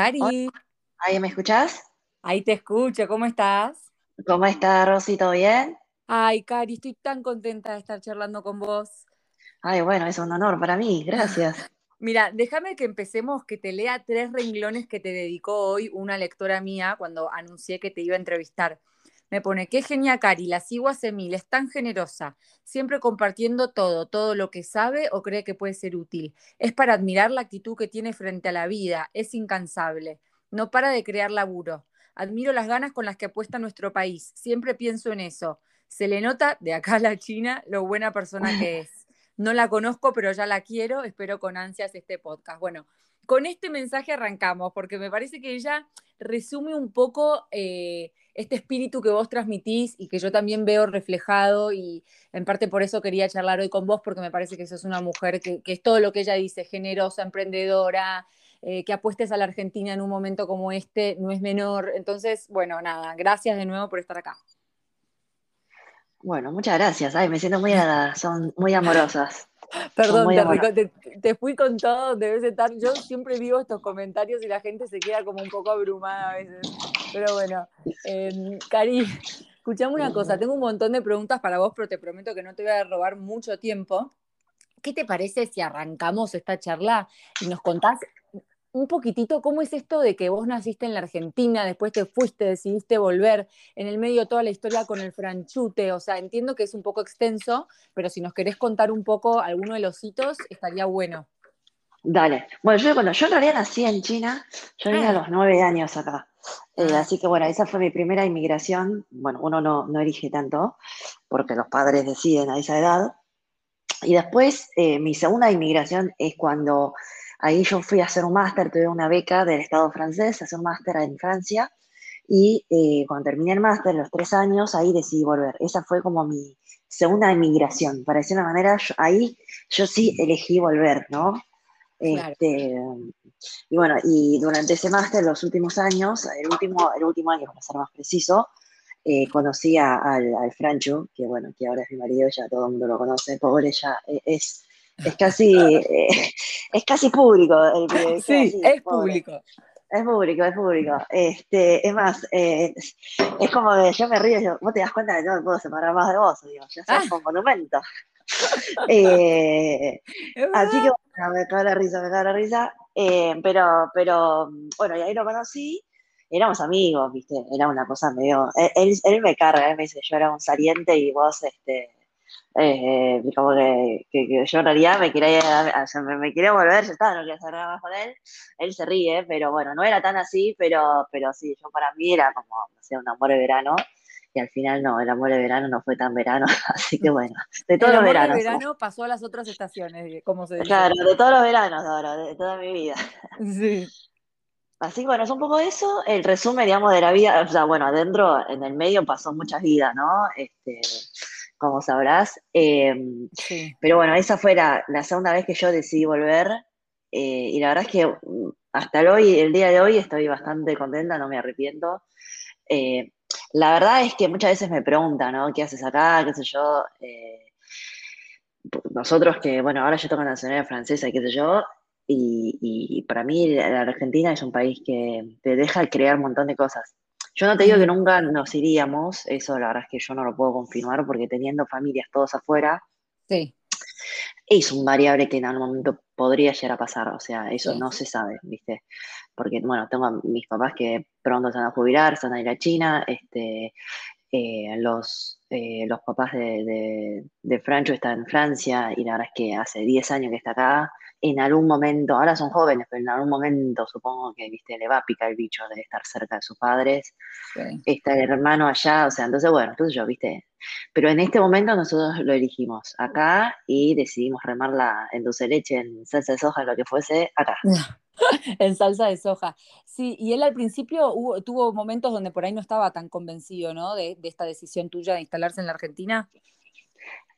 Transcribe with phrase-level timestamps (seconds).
[0.00, 0.48] Cari.
[0.98, 1.82] ¿Ahí me escuchás?
[2.22, 3.92] Ahí te escucho, ¿cómo estás?
[4.26, 5.18] ¿Cómo está Rosy?
[5.18, 5.76] ¿Todo bien?
[6.06, 8.88] Ay, Cari, estoy tan contenta de estar charlando con vos.
[9.60, 11.56] Ay, bueno, es un honor para mí, gracias.
[11.98, 16.62] Mira, déjame que empecemos, que te lea tres renglones que te dedicó hoy una lectora
[16.62, 18.80] mía cuando anuncié que te iba a entrevistar.
[19.30, 24.06] Me pone, qué genia Cari, la sigo hace mil, es tan generosa, siempre compartiendo todo,
[24.08, 26.34] todo lo que sabe o cree que puede ser útil.
[26.58, 30.18] Es para admirar la actitud que tiene frente a la vida, es incansable,
[30.50, 31.86] no para de crear laburo.
[32.16, 35.60] Admiro las ganas con las que apuesta nuestro país, siempre pienso en eso.
[35.86, 39.06] Se le nota de acá a la China lo buena persona que es.
[39.36, 42.58] No la conozco, pero ya la quiero, espero con ansias este podcast.
[42.60, 42.86] Bueno,
[43.26, 45.88] con este mensaje arrancamos, porque me parece que ella
[46.18, 51.72] resume un poco eh, este espíritu que vos transmitís y que yo también veo reflejado
[51.72, 54.84] y en parte por eso quería charlar hoy con vos porque me parece que sos
[54.84, 58.26] una mujer que, es todo lo que ella dice, generosa, emprendedora,
[58.62, 61.92] eh, que apuestes a la Argentina en un momento como este, no es menor.
[61.94, 64.36] Entonces, bueno, nada, gracias de nuevo por estar acá.
[66.22, 67.16] Bueno, muchas gracias.
[67.16, 67.72] Ay, me siento muy
[68.14, 69.48] son muy amorosas.
[69.94, 70.28] Perdón,
[71.22, 72.70] te, fui con todo, debes estar.
[72.76, 76.36] Yo siempre vivo estos comentarios y la gente se queda como un poco abrumada a
[76.36, 76.60] veces.
[77.12, 77.68] Pero bueno,
[78.04, 79.04] eh, Cari,
[79.56, 80.38] escuchame una cosa.
[80.38, 82.84] Tengo un montón de preguntas para vos, pero te prometo que no te voy a
[82.84, 84.14] robar mucho tiempo.
[84.82, 87.08] ¿Qué te parece si arrancamos esta charla
[87.40, 87.98] y nos contás
[88.72, 92.44] un poquitito cómo es esto de que vos naciste en la Argentina, después te fuiste,
[92.44, 96.62] decidiste volver, en el medio toda la historia con el franchute, o sea, entiendo que
[96.62, 100.38] es un poco extenso, pero si nos querés contar un poco alguno de los hitos,
[100.48, 101.26] estaría bueno.
[102.02, 102.46] Dale.
[102.62, 104.44] Bueno, yo cuando yo en realidad nací en China,
[104.78, 105.14] yo vine a ah.
[105.14, 106.28] los nueve años acá.
[106.76, 107.00] Eh, ah.
[107.00, 109.06] así que bueno, esa fue mi primera inmigración.
[109.10, 110.76] Bueno, uno no, no elige tanto,
[111.28, 113.14] porque los padres deciden a esa edad.
[114.02, 116.94] Y después, eh, mi segunda inmigración es cuando
[117.42, 120.64] Ahí yo fui a hacer un máster, tuve una beca del Estado francés, hacer un
[120.64, 121.70] máster en Francia.
[122.28, 125.56] Y eh, cuando terminé el máster, los tres años, ahí decidí volver.
[125.58, 126.56] Esa fue como mi
[126.86, 128.04] segunda emigración.
[128.04, 129.36] Para decir una manera, ahí
[129.70, 131.32] yo sí elegí volver, ¿no?
[132.00, 132.74] Este,
[133.68, 137.60] y bueno, y durante ese máster, los últimos años, el último, el último año, para
[137.60, 138.48] ser más preciso,
[139.04, 142.72] eh, conocí al, al Francho, que bueno, que ahora es mi marido, ya todo el
[142.72, 144.64] mundo lo conoce, pobre, ya eh, es
[145.04, 146.08] es casi, eh,
[146.72, 147.56] es casi público.
[147.88, 149.40] El, sí, es público.
[149.88, 150.98] Es público, es público.
[151.08, 152.72] Este, es más, eh,
[153.40, 155.58] es como de yo me río yo, vos te das cuenta que no me puedo
[155.58, 157.16] separar más de vos, digo, ya sos ah.
[157.16, 157.80] un monumento.
[158.88, 160.00] Eh,
[160.54, 162.74] así que bueno, me cago la risa, me cago la risa.
[162.94, 165.82] Eh, pero, pero, bueno, y ahí lo conocí,
[166.28, 168.48] éramos amigos, viste, era una cosa medio.
[168.74, 171.90] Él, él me carga, él me dice, yo era un saliente y vos, este
[172.56, 174.06] eh, como que,
[174.44, 175.72] yo en realidad me quería,
[176.18, 178.14] me, quería volver, ya estaba, no quería hacer nada más con él.
[178.58, 182.12] Él se ríe, pero bueno, no era tan así, pero, pero sí, yo para mí
[182.12, 183.76] era como, no sé, un amor de verano.
[184.32, 187.34] Y al final no, el amor de verano no fue tan verano, así que bueno,
[187.66, 188.36] de todos los veranos.
[188.36, 190.66] El verano pasó a las otras estaciones, como se dice.
[190.66, 192.94] Claro, de todos los veranos ahora, de toda mi vida.
[193.44, 193.86] Sí.
[194.78, 197.64] Así que bueno, es un poco eso, el resumen, digamos, de la vida, o sea,
[197.64, 200.26] bueno, adentro, en el medio pasó muchas vidas, ¿no?
[200.36, 200.80] Este,
[201.60, 202.40] como sabrás.
[202.54, 203.28] Em,
[203.80, 206.48] pero bueno, esa fue la, segunda vez que yo decidí volver.
[207.12, 210.26] Eh, y la verdad es que mm, hasta el hoy, el día de hoy, estoy
[210.26, 212.02] bastante contenta, no me arrepiento.
[212.68, 213.12] Eh,
[213.52, 215.52] la verdad es que muchas veces me preguntan, ¿no?
[215.52, 216.24] ¿Qué haces acá?
[216.24, 216.84] ¿Qué sé yo?
[217.00, 217.46] Eh,
[218.90, 221.62] nosotros que, bueno, ahora yo tengo nacionalidad francesa, qué sé yo,
[222.06, 226.48] y, y, para mí la Argentina es un país que te deja crear un montón
[226.48, 226.94] de cosas.
[227.36, 230.24] Yo no te digo que nunca nos iríamos, eso la verdad es que yo no
[230.24, 232.82] lo puedo confirmar porque teniendo familias todos afuera,
[233.28, 233.54] sí.
[234.46, 237.92] es un variable que en algún momento podría llegar a pasar, o sea, eso no
[237.92, 238.82] se sabe, ¿viste?
[239.34, 242.40] Porque, bueno, tengo a mis papás que pronto se van a jubilar, se van a
[242.40, 243.72] ir a China, este,
[244.32, 249.32] eh, los, eh, los papás de, de Francho están en Francia y la verdad es
[249.34, 253.08] que hace 10 años que está acá, en algún momento, ahora son jóvenes, pero en
[253.08, 256.42] algún momento supongo que, viste, le va a picar el bicho de estar cerca de
[256.42, 257.14] sus padres,
[257.84, 260.46] está el hermano allá, o sea, entonces, bueno, entonces yo, viste,
[260.94, 266.06] pero en este momento nosotros lo elegimos acá y decidimos remarla en dulce leche, en
[266.06, 267.56] salsa de soja, lo que fuese, acá.
[268.58, 269.56] en salsa de soja.
[269.84, 271.12] Sí, y él al principio
[271.44, 273.94] tuvo momentos donde por ahí no estaba tan convencido, ¿no?
[273.94, 276.30] De, esta decisión tuya de instalarse en la Argentina.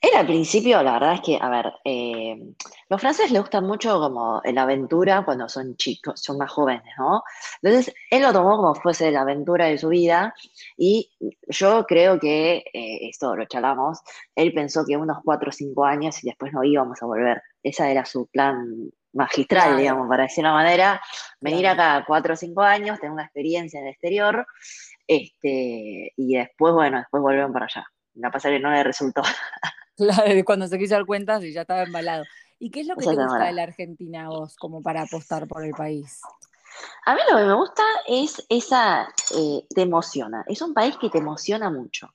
[0.01, 2.37] Él al principio, la verdad es que, a ver, eh,
[2.89, 7.23] los franceses les gusta mucho como la aventura cuando son chicos, son más jóvenes, ¿no?
[7.63, 10.35] Entonces, él lo tomó como fuese la aventura de su vida
[10.77, 11.09] y
[11.47, 14.01] yo creo que, eh, esto lo charlamos,
[14.35, 17.41] él pensó que unos cuatro o cinco años y después no íbamos a volver.
[17.63, 21.01] Ese era su plan magistral, digamos, para decir una manera,
[21.41, 24.47] venir acá cuatro o cinco años, tener una experiencia en el exterior,
[25.07, 27.87] este, y después, bueno, después volvieron para allá.
[28.15, 29.23] La pasa que no le resultó.
[29.95, 32.25] Claro, cuando se quiso dar cuenta, sí, ya estaba embalado.
[32.59, 35.65] ¿Y qué es lo que te gusta de la Argentina vos, como para apostar por
[35.65, 36.19] el país?
[37.05, 41.11] A mí lo que me gusta es esa, eh, te emociona, es un país que
[41.11, 42.09] te emociona mucho.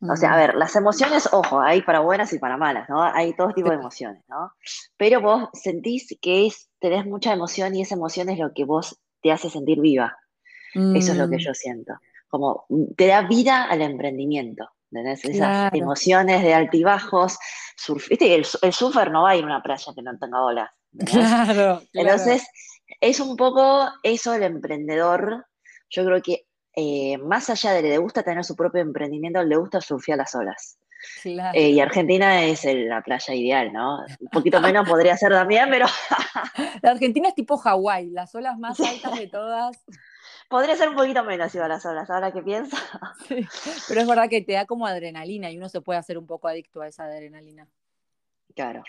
[0.00, 0.38] O sea, a mm.
[0.38, 3.02] ver, las emociones, ojo, hay para buenas y para malas, ¿no?
[3.02, 4.52] Hay todo tipo de emociones, ¿no?
[4.96, 9.00] Pero vos sentís que es, tenés mucha emoción y esa emoción es lo que vos
[9.22, 10.16] te hace sentir viva.
[10.74, 11.40] Eso es lo que mm.
[11.40, 11.94] yo siento.
[12.28, 14.68] Como mm, te da vida al emprendimiento.
[14.90, 15.24] ¿entendés?
[15.24, 17.38] Esas emociones de altibajos.
[17.76, 18.34] Surf, ¿viste?
[18.34, 20.70] El, el surfer no va a ir a una playa que no tenga olas.
[21.06, 22.46] Claro, Entonces,
[23.00, 25.46] es un poco eso el emprendedor.
[25.90, 26.47] Yo creo que
[26.80, 30.32] eh, más allá de que le gusta tener su propio emprendimiento, le gusta surfear las
[30.36, 30.78] olas.
[31.52, 34.04] Eh, y Argentina es la playa ideal, ¿no?
[34.20, 35.86] Un poquito menos podría ser también, pero...
[36.82, 39.76] la Argentina es tipo Hawái, las olas más altas de todas.
[40.48, 42.76] Podría ser un poquito menos iba las olas, ahora que pienso.
[43.28, 46.46] pero es verdad que te da como adrenalina y uno se puede hacer un poco
[46.46, 47.66] adicto a esa adrenalina.
[48.54, 48.84] Claro,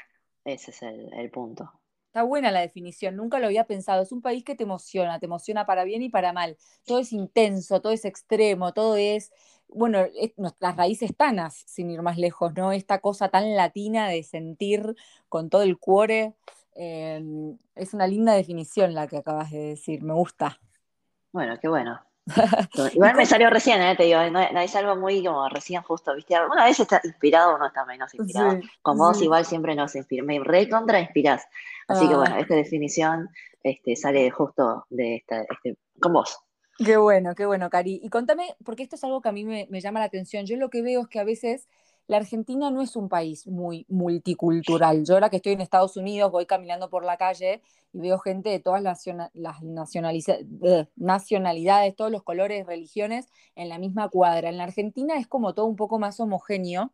[0.46, 1.79] ese es el punto.
[2.10, 4.02] Está buena la definición, nunca lo había pensado.
[4.02, 6.58] Es un país que te emociona, te emociona para bien y para mal.
[6.84, 9.32] Todo es intenso, todo es extremo, todo es,
[9.68, 10.00] bueno,
[10.36, 12.72] nuestras raíces tanas, sin ir más lejos, ¿no?
[12.72, 14.96] Esta cosa tan latina de sentir
[15.30, 16.34] con todo el cuore.
[16.74, 20.60] Em, es una linda definición la que acabas de decir, me gusta.
[21.32, 22.09] Bueno, qué bueno.
[22.94, 23.96] Igual me salió recién, ¿eh?
[23.96, 26.36] te digo, no, es algo muy como recién justo, ¿viste?
[26.36, 28.60] Alguna vez está inspirado, uno está menos inspirado.
[28.82, 31.44] como vos igual siempre nos inspira, me recontra inspirás.
[31.88, 32.40] Así que bueno, ah.
[32.40, 33.30] esta definición
[33.64, 36.40] este, sale justo de esta, este, con vos.
[36.78, 38.00] Qué bueno, qué bueno, Cari.
[38.02, 40.46] Y contame, porque esto es algo que a mí me, me llama la atención.
[40.46, 41.68] Yo lo que veo es que a veces
[42.10, 45.06] la Argentina no es un país muy multicultural.
[45.06, 47.62] Yo ahora que estoy en Estados Unidos voy caminando por la calle
[47.94, 49.06] y veo gente de todas las,
[50.96, 54.50] nacionalidades, todos los colores, religiones en la misma cuadra.
[54.50, 56.92] En la Argentina es como todo un poco más homogéneo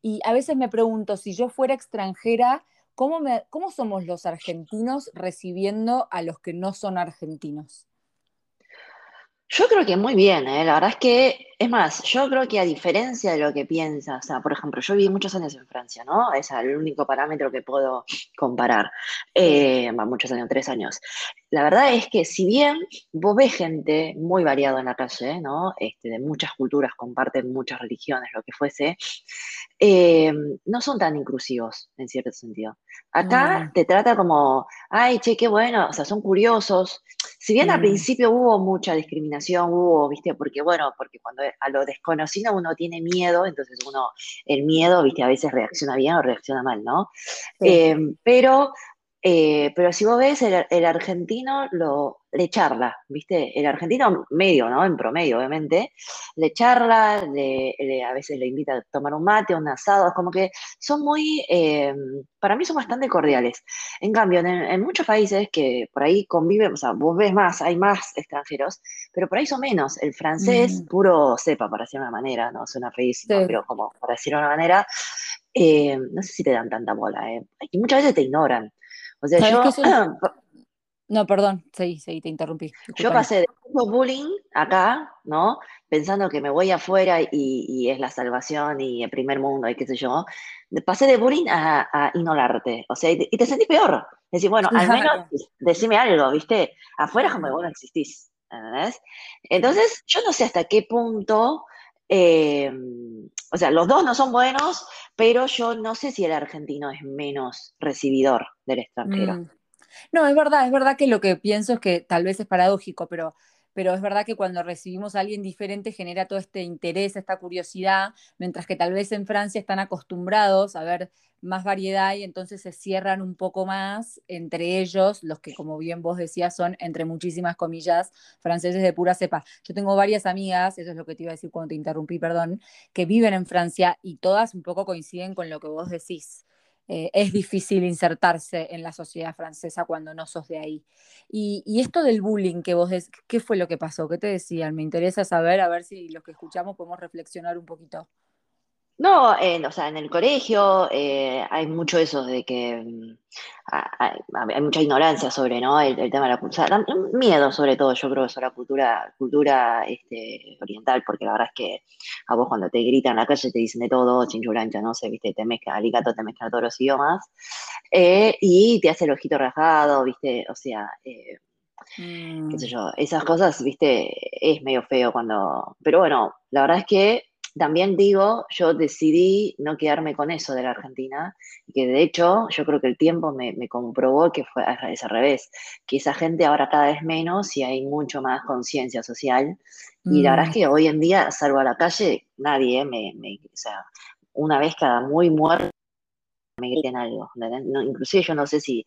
[0.00, 2.64] y a veces me pregunto si yo fuera extranjera,
[2.94, 3.18] ¿cómo,
[3.50, 7.88] cómo somos los argentinos recibiendo a los que no son argentinos?
[9.54, 10.64] Yo creo que muy bien, ¿eh?
[10.64, 14.24] la verdad es que, es más, yo creo que a diferencia de lo que piensas,
[14.24, 16.32] o sea, por ejemplo, yo viví muchos años en Francia, ¿no?
[16.32, 18.90] Es el único parámetro que puedo comparar,
[19.34, 21.02] eh, muchos años, tres años.
[21.50, 22.78] La verdad es que si bien
[23.12, 25.74] vos ves gente muy variada en la calle, ¿no?
[25.76, 28.96] Este, de muchas culturas, comparten muchas religiones, lo que fuese,
[29.78, 30.32] eh,
[30.64, 32.78] no son tan inclusivos en cierto sentido.
[33.12, 37.02] Acá te trata como, ay, che, qué bueno, o sea, son curiosos.
[37.44, 41.84] Si bien al principio hubo mucha discriminación, hubo, viste, porque bueno, porque cuando a lo
[41.84, 44.10] desconocido uno tiene miedo, entonces uno,
[44.46, 47.10] el miedo, viste, a veces reacciona bien o reacciona mal, ¿no?
[47.58, 48.72] Eh, pero
[49.24, 53.56] eh, pero si vos ves, el, argentino lo, le charla, ¿viste?
[53.58, 54.84] El argentino medio, ¿no?
[54.84, 55.92] En promedio, obviamente,
[56.34, 60.50] le charla, a veces le invita a tomar un mate, un asado, es como que
[60.80, 61.94] son muy, eh,
[62.40, 63.62] para mí son bastante cordiales.
[64.00, 67.76] En cambio, en, muchos países que por ahí conviven, o sea, vos ves más, hay
[67.76, 68.80] más extranjeros,
[69.12, 70.02] pero por ahí son menos.
[70.02, 74.34] El francés, puro cepa, para decir una manera, no suena feísimo, pero como para decir
[74.34, 74.84] una manera,
[75.54, 77.44] eh, no sé si te dan tanta bola, ¿eh?
[77.70, 78.72] Y muchas veces te ignoran.
[79.22, 79.62] O sea, yo...
[81.12, 82.72] No, perdón, sí, sí, te interrumpí.
[82.96, 85.58] Yo pasé de bullying acá, ¿no?
[85.86, 89.86] Pensando que me voy afuera y, es la salvación y el primer mundo y qué
[89.86, 90.24] sé yo.
[90.86, 94.06] Pasé de bullying a, ignorarte, o sea, y te, sentís peor.
[94.30, 95.26] Es decir, bueno, al menos
[95.58, 96.72] decime algo, ¿viste?
[96.96, 98.98] Afuera como vos no existís, ¿entendés?
[99.42, 101.66] Entonces, yo no sé hasta qué punto,
[102.14, 102.70] eh,
[103.50, 107.00] o sea, los dos no son buenos, pero yo no sé si el argentino es
[107.00, 109.36] menos recibidor del extranjero.
[109.36, 109.50] Mm.
[110.12, 113.08] No, es verdad, es verdad que lo que pienso es que tal vez es paradójico,
[113.08, 113.34] pero,
[113.74, 118.10] pero es verdad que cuando recibimos a alguien diferente genera todo este interés, esta curiosidad,
[118.38, 121.10] mientras que tal vez en Francia están acostumbrados a ver
[121.42, 126.00] más variedad y entonces se cierran un poco más entre ellos, los que como bien
[126.00, 129.44] vos decías son, entre muchísimas comillas, franceses de pura cepa.
[129.64, 132.18] Yo tengo varias amigas, eso es lo que te iba a decir cuando te interrumpí,
[132.18, 132.60] perdón,
[132.92, 136.46] que viven en Francia y todas un poco coinciden con lo que vos decís.
[136.94, 140.84] Eh, es difícil insertarse en la sociedad francesa cuando no sos de ahí.
[141.26, 142.90] Y, esto del bullying que vos,
[143.26, 144.10] ¿qué fue lo que pasó?
[144.10, 144.74] ¿Qué te decían?
[144.74, 148.10] Me interesa saber, a ver si los que escuchamos podemos reflexionar un poquito.
[149.02, 153.16] No, o sea, en el colegio eh, hay mucho eso de que mm,
[153.98, 155.80] hay, mucha ignorancia sobre ¿no?
[155.80, 160.56] el, tema de la cultura, miedo sobre todo, yo creo, sobre la cultura, cultura este,
[160.60, 161.82] oriental, porque la verdad es que
[162.28, 165.10] a vos cuando te gritan en la calle te dicen de todo, chinchurancha, no sé,
[165.10, 167.28] viste, te mezcla alicato, te mezcla todos los idiomas,
[167.90, 171.38] eh, y te hace el ojito rajado, viste, o sea, eh,
[171.96, 172.70] qué sé mm.
[172.70, 177.96] yo, esas cosas, viste, es medio feo cuando, pero bueno, la verdad es que también
[177.96, 181.36] digo, yo decidí no quedarme con eso de la Argentina,
[181.72, 185.50] que de hecho yo creo que el tiempo me, comprobó que fue es al revés,
[185.86, 189.58] que esa gente ahora cada vez menos y hay mucho más conciencia social.
[190.04, 190.54] Y la verdad es mm.
[190.54, 193.12] que hoy en día, salvo a la calle, nadie me,
[193.44, 193.84] o sea,
[194.32, 195.70] una vez cada muy muerto
[196.58, 197.30] me griten algo.
[197.84, 198.84] inclusive yo no sé si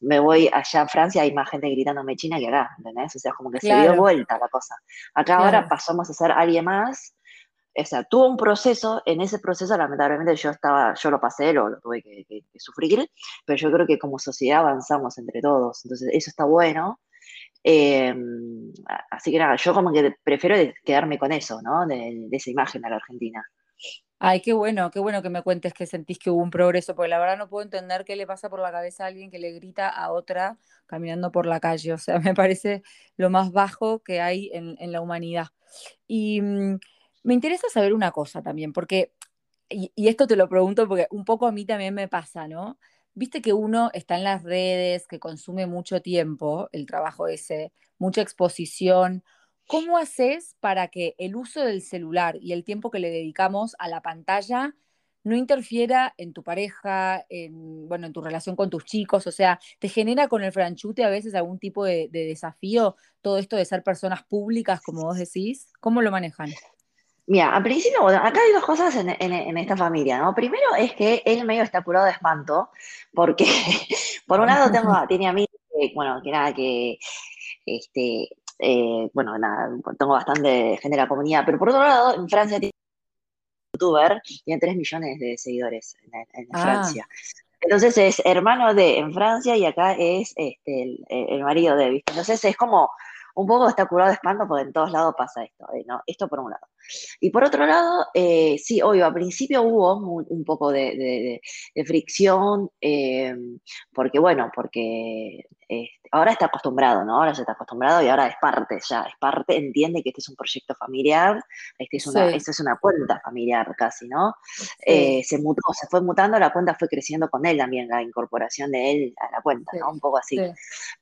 [0.00, 3.16] me voy allá a Francia, hay más gente gritándome China que acá, ¿entendés?
[3.16, 4.76] O sea, como que se dio vuelta la cosa.
[5.14, 7.13] Acá ahora pasamos a ser alguien más
[7.76, 11.80] o sea, tuvo un proceso, en ese proceso lamentablemente yo estaba, yo lo pasé, lo,
[11.80, 13.10] tuve que, sufrir,
[13.44, 17.00] pero yo creo que como sociedad avanzamos entre todos, entonces eso está bueno.
[17.62, 18.72] Em,
[19.10, 21.86] así que nada, yo como que prefiero quedarme con eso, ¿no?
[21.86, 23.42] De, esa imagen de la Argentina.
[24.20, 27.08] Ay, qué bueno, qué bueno que me cuentes que sentís que hubo un progreso, porque
[27.08, 29.52] la verdad no puedo entender qué le pasa por la cabeza a alguien que le
[29.52, 31.92] grita a otra caminando por la calle.
[31.92, 32.82] O sea, me parece
[33.16, 35.48] lo más bajo que hay en, en la humanidad.
[36.06, 36.78] Y mm,
[37.24, 39.12] me interesa saber una cosa también, porque,
[39.68, 42.78] y, esto te lo pregunto porque un poco a mí también me pasa, ¿no?
[43.14, 48.20] Viste que uno está en las redes, que consume mucho tiempo, el trabajo ese, mucha
[48.22, 49.24] exposición.
[49.66, 53.88] ¿Cómo haces para que el uso del celular y el tiempo que le dedicamos a
[53.88, 54.74] la pantalla
[55.22, 59.26] no interfiera en tu pareja, en, bueno, en tu relación con tus chicos?
[59.26, 63.38] O sea, ¿te genera con el franchute a veces algún tipo de, de desafío todo
[63.38, 65.72] esto de ser personas públicas, como vos decís?
[65.80, 66.50] ¿Cómo lo manejan?
[67.26, 70.34] Mira, al principio, bueno, acá hay dos cosas en, esta familia, ¿no?
[70.34, 72.68] Primero es que él medio está apurado de espanto,
[73.14, 73.46] porque
[74.26, 75.46] por un lado tengo, tiene a mí,
[75.94, 76.98] bueno, que nada, que,
[77.64, 78.28] este,
[78.58, 82.60] eh, bueno, nada, tengo bastante gente de la comunidad, pero por otro lado, en Francia
[82.60, 82.72] tiene
[83.72, 85.96] un youtuber, tiene 3 millones de seguidores
[86.34, 86.62] en, ah.
[86.62, 87.08] Francia.
[87.62, 92.12] Entonces es hermano de en Francia y acá es este, el, marido de, ¿viste?
[92.12, 92.90] Entonces es como
[93.34, 95.84] un poco está curado de espanto porque en todos lados pasa esto, ¿eh?
[95.86, 96.02] ¿no?
[96.06, 96.66] Esto por un lado.
[97.20, 101.40] Y por otro lado, eh, sí, obvio, al principio hubo un poco de,
[101.86, 103.34] fricción, eh,
[103.92, 107.16] porque bueno, porque este, ahora está acostumbrado, ¿no?
[107.16, 110.28] Ahora se está acostumbrado y ahora es parte, ya es parte, entiende que este es
[110.28, 111.42] un proyecto familiar,
[111.76, 114.36] este es una, esta es una cuenta familiar casi, ¿no?
[114.86, 118.70] Eh, se mutó, se fue mutando, la cuenta fue creciendo con él también, la incorporación
[118.70, 119.90] de él a la cuenta, ¿no?
[119.90, 120.38] Un poco así.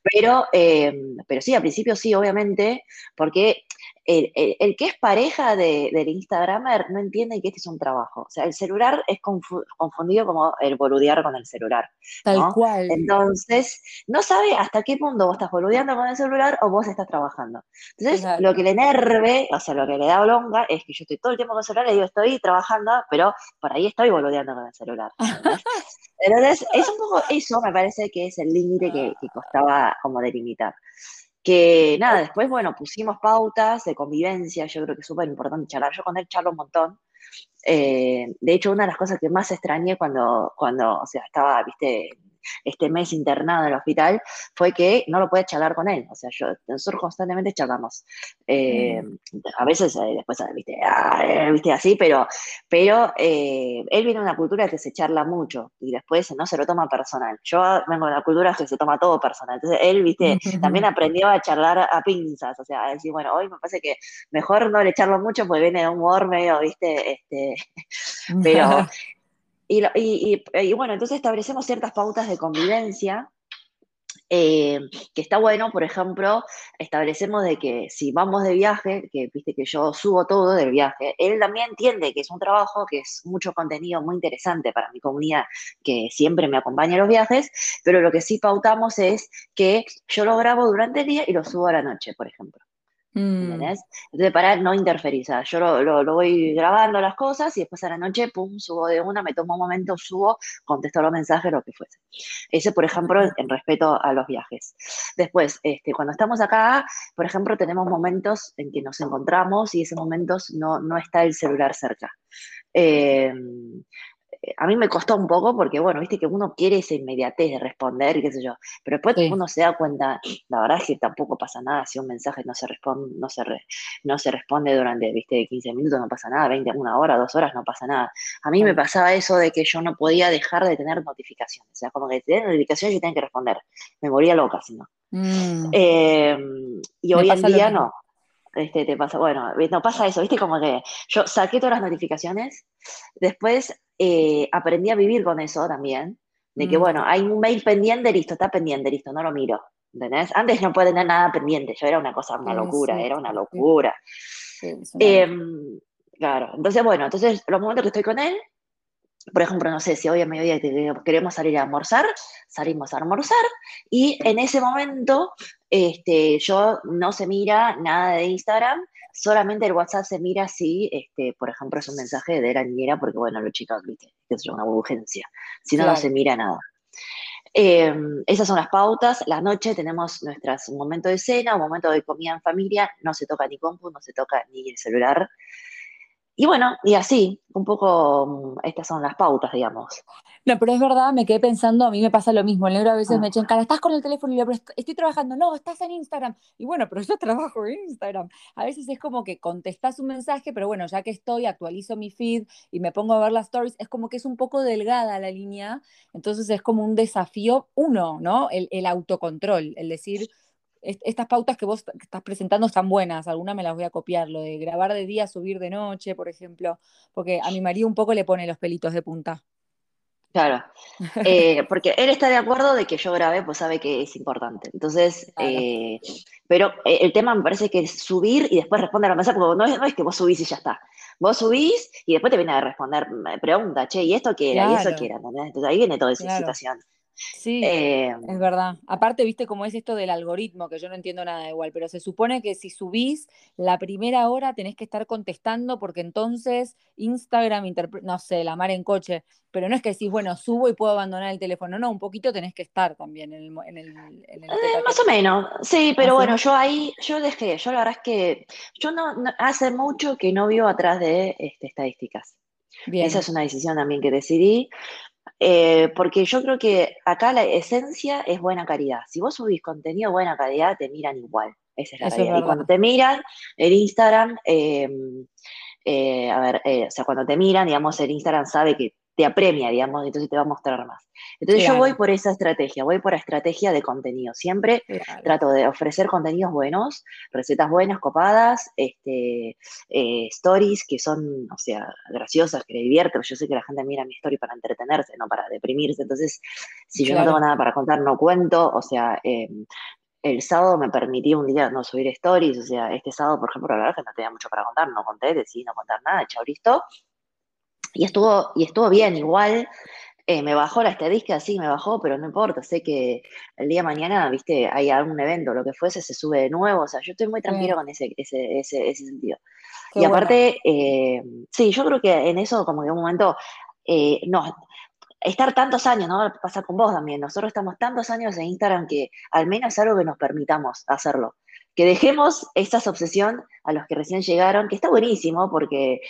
[0.01, 2.83] Pero, pero sí, al principio sí, obviamente,
[3.15, 3.65] porque
[4.05, 8.21] el, que es pareja del Instagramer no entiende que este es un trabajo.
[8.21, 11.89] O sea, el celular es confundido como el boludear con el celular.
[12.23, 12.89] Tal cual.
[12.91, 17.07] Entonces, no sabe hasta qué punto vos estás boludeando con el celular o vos estás
[17.07, 17.63] trabajando.
[17.97, 21.03] Entonces, lo que le enerve, o sea, lo que le da blonga es que yo
[21.03, 24.09] estoy todo el tiempo con el celular y digo, estoy trabajando, pero por ahí estoy
[24.09, 25.11] boludeando con el celular.
[26.19, 30.19] Entonces, es un poco eso, me parece que es el límite que, que costaba como
[30.19, 30.73] delimitar
[31.43, 35.91] que nada, después, bueno, pusimos pautas de convivencia, yo creo que es súper importante charlar,
[35.95, 36.99] yo con él charlo un montón,
[37.65, 41.63] eh, de hecho, una de las cosas que más extrañé cuando, cuando o sea, estaba,
[41.63, 42.09] viste,
[42.63, 44.21] este mes internado en el hospital,
[44.55, 46.07] fue que no lo puede charlar con él.
[46.09, 48.05] O sea, yo, nosotros constantemente charlamos.
[48.47, 49.39] Eh, mm.
[49.57, 52.27] A veces, eh, después, viste, ah, viste así, pero,
[52.67, 56.57] pero eh, él viene de una cultura que se charla mucho y después no se
[56.57, 57.37] lo toma personal.
[57.43, 59.55] Yo vengo de una cultura que se toma todo personal.
[59.55, 62.59] Entonces, él, viste, también aprendió a charlar a pinzas.
[62.59, 63.95] O sea, a decir, bueno, hoy me parece que
[64.31, 67.55] mejor no le charlo mucho porque viene de un humor medio, viste, este,
[68.43, 68.87] pero
[69.67, 73.29] y, bueno, entonces establecemos ciertas pautas de convivencia,
[74.29, 74.79] eh,
[75.13, 76.43] que está bueno, por ejemplo,
[76.79, 81.13] establecemos de que si vamos de viaje, que viste que yo subo todo del viaje,
[81.17, 84.99] él también entiende que es un trabajo, que es mucho contenido muy interesante para mi
[84.99, 85.43] comunidad,
[85.83, 87.51] que siempre me acompaña en los viajes,
[87.83, 91.43] pero lo que sí pautamos es que yo lo grabo durante el día y lo
[91.43, 92.59] subo a la noche, por ejemplo.
[93.13, 93.61] Mm.
[93.61, 93.83] Entonces,
[94.31, 98.57] para no interferir, yo lo, voy grabando las cosas y después a la noche, pum,
[98.57, 101.99] subo de una, me tomo un momento, subo, contesto los mensajes, lo que fuese.
[102.49, 104.75] Ese, por ejemplo, en respeto a los viajes.
[105.15, 109.97] Después, este, cuando estamos acá, por ejemplo, tenemos momentos en que nos encontramos y esos
[109.97, 112.11] momentos no, no está el celular cerca.
[112.73, 113.83] Em,
[114.57, 117.59] a mí me costó un poco porque, bueno, viste que uno quiere esa inmediatez de
[117.59, 121.37] responder, qué sé yo, pero después uno se da cuenta, la verdad es que tampoco
[121.37, 123.43] pasa nada si un mensaje no se responde, no se,
[124.03, 127.53] no se responde durante, viste, 15 minutos, no pasa nada, 20, una hora, dos horas,
[127.53, 128.11] no pasa nada.
[128.43, 131.75] A mí me pasaba eso de que yo no podía dejar de tener notificaciones, o
[131.75, 133.57] sea, como que tener notificaciones yo tenía que responder,
[134.01, 134.87] me moría loca si no.
[135.11, 135.69] Mm.
[135.71, 137.93] Em, y hoy en día no.
[138.55, 142.65] Este, te pasa, bueno, no pasa eso, viste, como que yo saqué todas las notificaciones,
[143.15, 146.19] después eh, aprendí a vivir con eso también,
[146.53, 146.81] de que, mm.
[146.81, 149.59] bueno, hay un mail pendiente, listo, está pendiente, listo, no lo miro.
[149.93, 150.31] ¿Entendés?
[150.35, 153.93] Antes no puede tener nada pendiente, yo era una cosa, una locura, era una locura.
[154.99, 155.79] Em,
[156.17, 158.35] claro, entonces, bueno, entonces los momentos que estoy con él,
[159.31, 160.59] por ejemplo, no sé, si hoy a mediodía
[161.05, 162.05] queremos salir a almorzar,
[162.47, 163.45] salimos a almorzar
[163.89, 165.33] y en ese momento
[165.69, 168.81] este, yo no se mira nada de Instagram,
[169.13, 172.99] solamente el WhatsApp se mira si, este, por ejemplo, es un mensaje de la niñera,
[172.99, 175.27] porque bueno, los chicos, viste, que es una urgencia,
[175.63, 176.59] si no, no se mira nada.
[177.55, 179.23] Em, esas son las pautas.
[179.27, 183.27] La noche tenemos nuestros momentos de cena, un momento de comida en familia, no se
[183.27, 185.29] toca ni compu, no se toca ni el celular.
[186.35, 190.03] Y bueno, y así, un poco mm, estas son las pautas, digamos.
[190.45, 192.91] No, pero es verdad, me quedé pensando, a mí me pasa lo mismo, el negro
[192.91, 193.19] a veces ah.
[193.19, 196.35] me echa cara, estás con el teléfono y le estoy trabajando, no, estás en Instagram.
[196.57, 198.29] Y bueno, pero yo trabajo en Instagram.
[198.55, 202.09] A veces es como que contestas un mensaje, pero bueno, ya que estoy, actualizo mi
[202.09, 205.19] feed y me pongo a ver las stories, es como que es un poco delgada
[205.19, 205.81] la línea,
[206.13, 208.49] entonces es como un desafío, uno, ¿no?
[208.49, 210.29] El, el autocontrol, el decir,
[210.83, 214.41] estas pautas que vos estás presentando están buenas, algunas me las voy a copiar, lo
[214.41, 216.79] de grabar de día, subir de noche, por ejemplo,
[217.13, 219.43] porque a mi marido un poco le pone los pelitos de punta.
[220.33, 220.63] Claro,
[221.25, 224.71] eh, porque él está de acuerdo de que yo grabé, pues sabe que es importante.
[224.73, 225.99] Entonces, eh,
[226.47, 229.33] pero eh, el tema me parece que es subir y después responder a la mesa,
[229.33, 230.81] porque no es, no es, que vos subís y ya está.
[231.19, 233.07] Vos subís y después te viene a responder,
[233.39, 234.71] pregunta, che, ¿y esto qué era?
[234.71, 235.17] ¿Y eso qué era?
[235.17, 236.79] Entonces ahí viene toda esa situación.
[237.15, 238.77] Sí, eh, es verdad.
[238.87, 241.99] Aparte, viste cómo es esto del algoritmo, que yo no entiendo nada igual, pero se
[241.99, 248.17] supone que si subís la primera hora tenés que estar contestando porque entonces Instagram, no
[248.17, 251.31] sé, la mar en coche, pero no es que decís, bueno, subo y puedo abandonar
[251.31, 253.53] el teléfono, no, un poquito tenés que estar también en el...
[253.67, 257.79] En el, eh, más o menos, sí, pero bueno, yo ahí, yo dejé, yo la
[257.79, 258.45] verdad es que
[258.79, 262.35] yo no, hace mucho que no vivo atrás de este, estadísticas.
[262.87, 263.05] Bien.
[263.05, 264.69] Esa es una decisión también que decidí.
[265.39, 268.99] Eh, porque yo creo que acá la esencia es buena calidad.
[269.07, 271.53] Si vos subís contenido de buena calidad, te miran igual.
[271.75, 272.39] Esa es la realidad.
[272.39, 273.21] y cuando te miran,
[273.57, 274.89] el Instagram, eh,
[275.85, 279.69] eh, a ver, o sea, cuando te miran, digamos, el Instagram sabe que te apremia,
[279.69, 281.07] digamos, entonces te va a mostrar más.
[281.39, 284.33] Entonces yo voy por esa estrategia, voy por la estrategia de contenido.
[284.33, 284.83] Siempre
[285.23, 289.57] trato de ofrecer contenidos buenos, recetas buenas, copadas, este,
[289.89, 293.21] eh, stories que son, o sea, graciosas, que le divierten.
[293.21, 296.01] Yo sé que la gente mira mi story para entretenerse, no para deprimirse.
[296.01, 296.41] Entonces,
[296.87, 298.71] si yo no tengo nada para contar, no cuento.
[298.73, 299.65] O sea, em,
[300.23, 303.75] el sábado me permití un día no subir stories, o sea, este sábado, por ejemplo,
[303.75, 306.43] la verdad que no tenía mucho para contar, no conté, decidí no contar nada, chao,
[306.45, 306.81] listo.
[307.93, 309.67] Y estuvo, y estuvo bien, igual
[310.25, 313.23] eh, me bajó la estadística, sí, me bajó, pero no importa, sé que
[313.57, 316.83] el día de mañana, viste, hay algún evento, lo que fuese, se sube de nuevo,
[316.83, 319.37] o sea, yo estoy muy tranquilo con ese, ese, ese, ese sentido.
[319.93, 323.35] y aparte, eh, sí, yo creo que en eso como que un momento,
[323.85, 324.55] eh, no,
[325.19, 326.31] estar tantos años, ¿no?
[326.41, 329.97] Pasa con vos también, nosotros estamos tantos años en Instagram que al menos es algo
[329.97, 331.35] que nos permitamos hacerlo
[331.75, 336.01] que dejemos esa obsesión a los que recién llegaron, que está buenísimo porque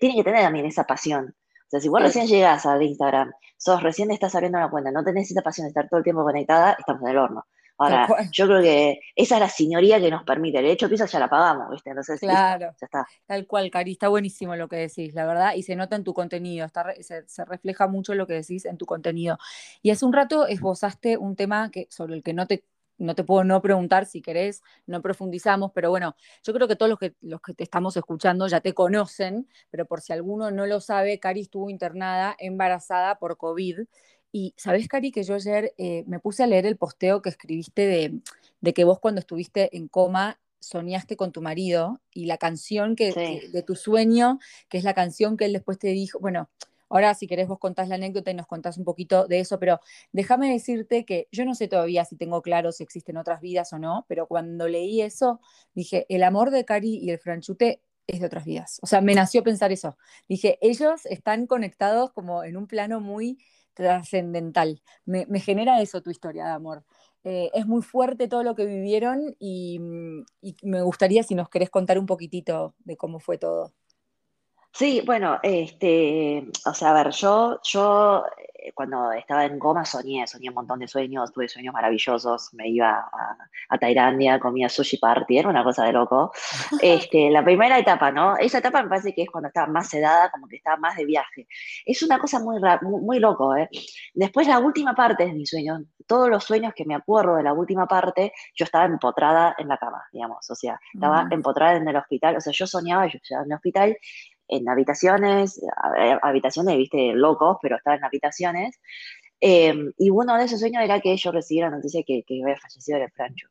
[0.00, 1.34] tienen que tener también esa pasión.
[1.36, 5.04] O sea, si vos recién llegás al Instagram, sos recién estás abriendo una cuenta, no
[5.04, 7.46] tenés esa pasión de estar todo el tiempo conectada, estamos en el horno.
[7.80, 10.58] Ahora, yo creo que esa es la señoría que nos permite.
[10.58, 11.88] El hecho eso ya la pagamos, ¿viste?
[11.88, 13.06] Entonces, claro, ya está.
[13.24, 16.12] Tal cual, Cari, está buenísimo lo que decís, la verdad, y se nota en tu
[16.12, 19.38] contenido, está, se, se, refleja mucho lo que decís en tu contenido.
[19.80, 22.64] Y hace un rato esbozaste un tema que, sobre el que no te
[23.00, 26.90] no te puedo no preguntar si querés, no profundizamos, pero bueno, yo creo que todos
[26.90, 30.66] los que, los que te estamos escuchando ya te conocen, pero por si alguno no
[30.66, 33.80] lo sabe, Cari estuvo internada embarazada por COVID.
[34.32, 37.86] Y sabes, Cari, que yo ayer eh, me puse a leer el posteo que escribiste
[37.86, 38.20] de,
[38.60, 43.48] de, que vos cuando estuviste en coma soñaste con tu marido y la canción que,
[43.50, 46.50] de tu sueño, que es la canción que él después te dijo, bueno,
[46.90, 49.80] Ahora, si querés, vos contás la anécdota y nos contás un poquito de eso, pero
[50.12, 53.78] déjame decirte que yo no sé todavía si tengo claro si existen otras vidas o
[53.78, 55.40] no, pero cuando leí eso,
[55.74, 58.80] dije, el amor de Cari y el franchute es de otras vidas.
[58.82, 59.96] O sea, me nació pensar eso.
[60.28, 63.38] Dije, ellos están conectados como en un plano muy
[63.74, 64.82] trascendental.
[65.04, 66.84] Me, genera eso tu historia de amor.
[67.22, 69.80] Eh, es muy fuerte todo lo que vivieron y,
[70.40, 73.72] y me gustaría si nos querés contar un poquitito de cómo fue todo.
[74.72, 78.24] Sí, bueno, este, o sea, a ver, yo, yo
[78.56, 82.68] eh, cuando estaba en coma soñé, soñé un montón de sueños, tuve sueños maravillosos, me
[82.68, 83.36] iba a,
[83.68, 86.32] a Tailandia, comía sushi party, era una cosa de loco.
[86.80, 88.36] Este, la primera etapa, ¿no?
[88.36, 91.04] Esa etapa me parece que es cuando estaba más sedada, como que estaba más de
[91.04, 91.46] viaje.
[91.84, 93.68] Es una cosa muy, muy, muy loco, ¿eh?
[94.14, 97.52] Después la última parte de mi sueño, todos los sueños que me acuerdo de la
[97.52, 101.96] última parte, yo estaba empotrada en la cama, digamos, o sea, estaba empotrada en el
[101.96, 103.96] hospital, o sea, yo soñaba, yo estaba en el hospital
[104.50, 105.60] en habitaciones,
[106.22, 108.80] habitaciones, viste, locos, pero estaba en habitaciones.
[109.40, 112.56] Em, y uno de esos sueños era que yo recibí la noticia que, que había
[112.56, 113.48] fallecido el Francho.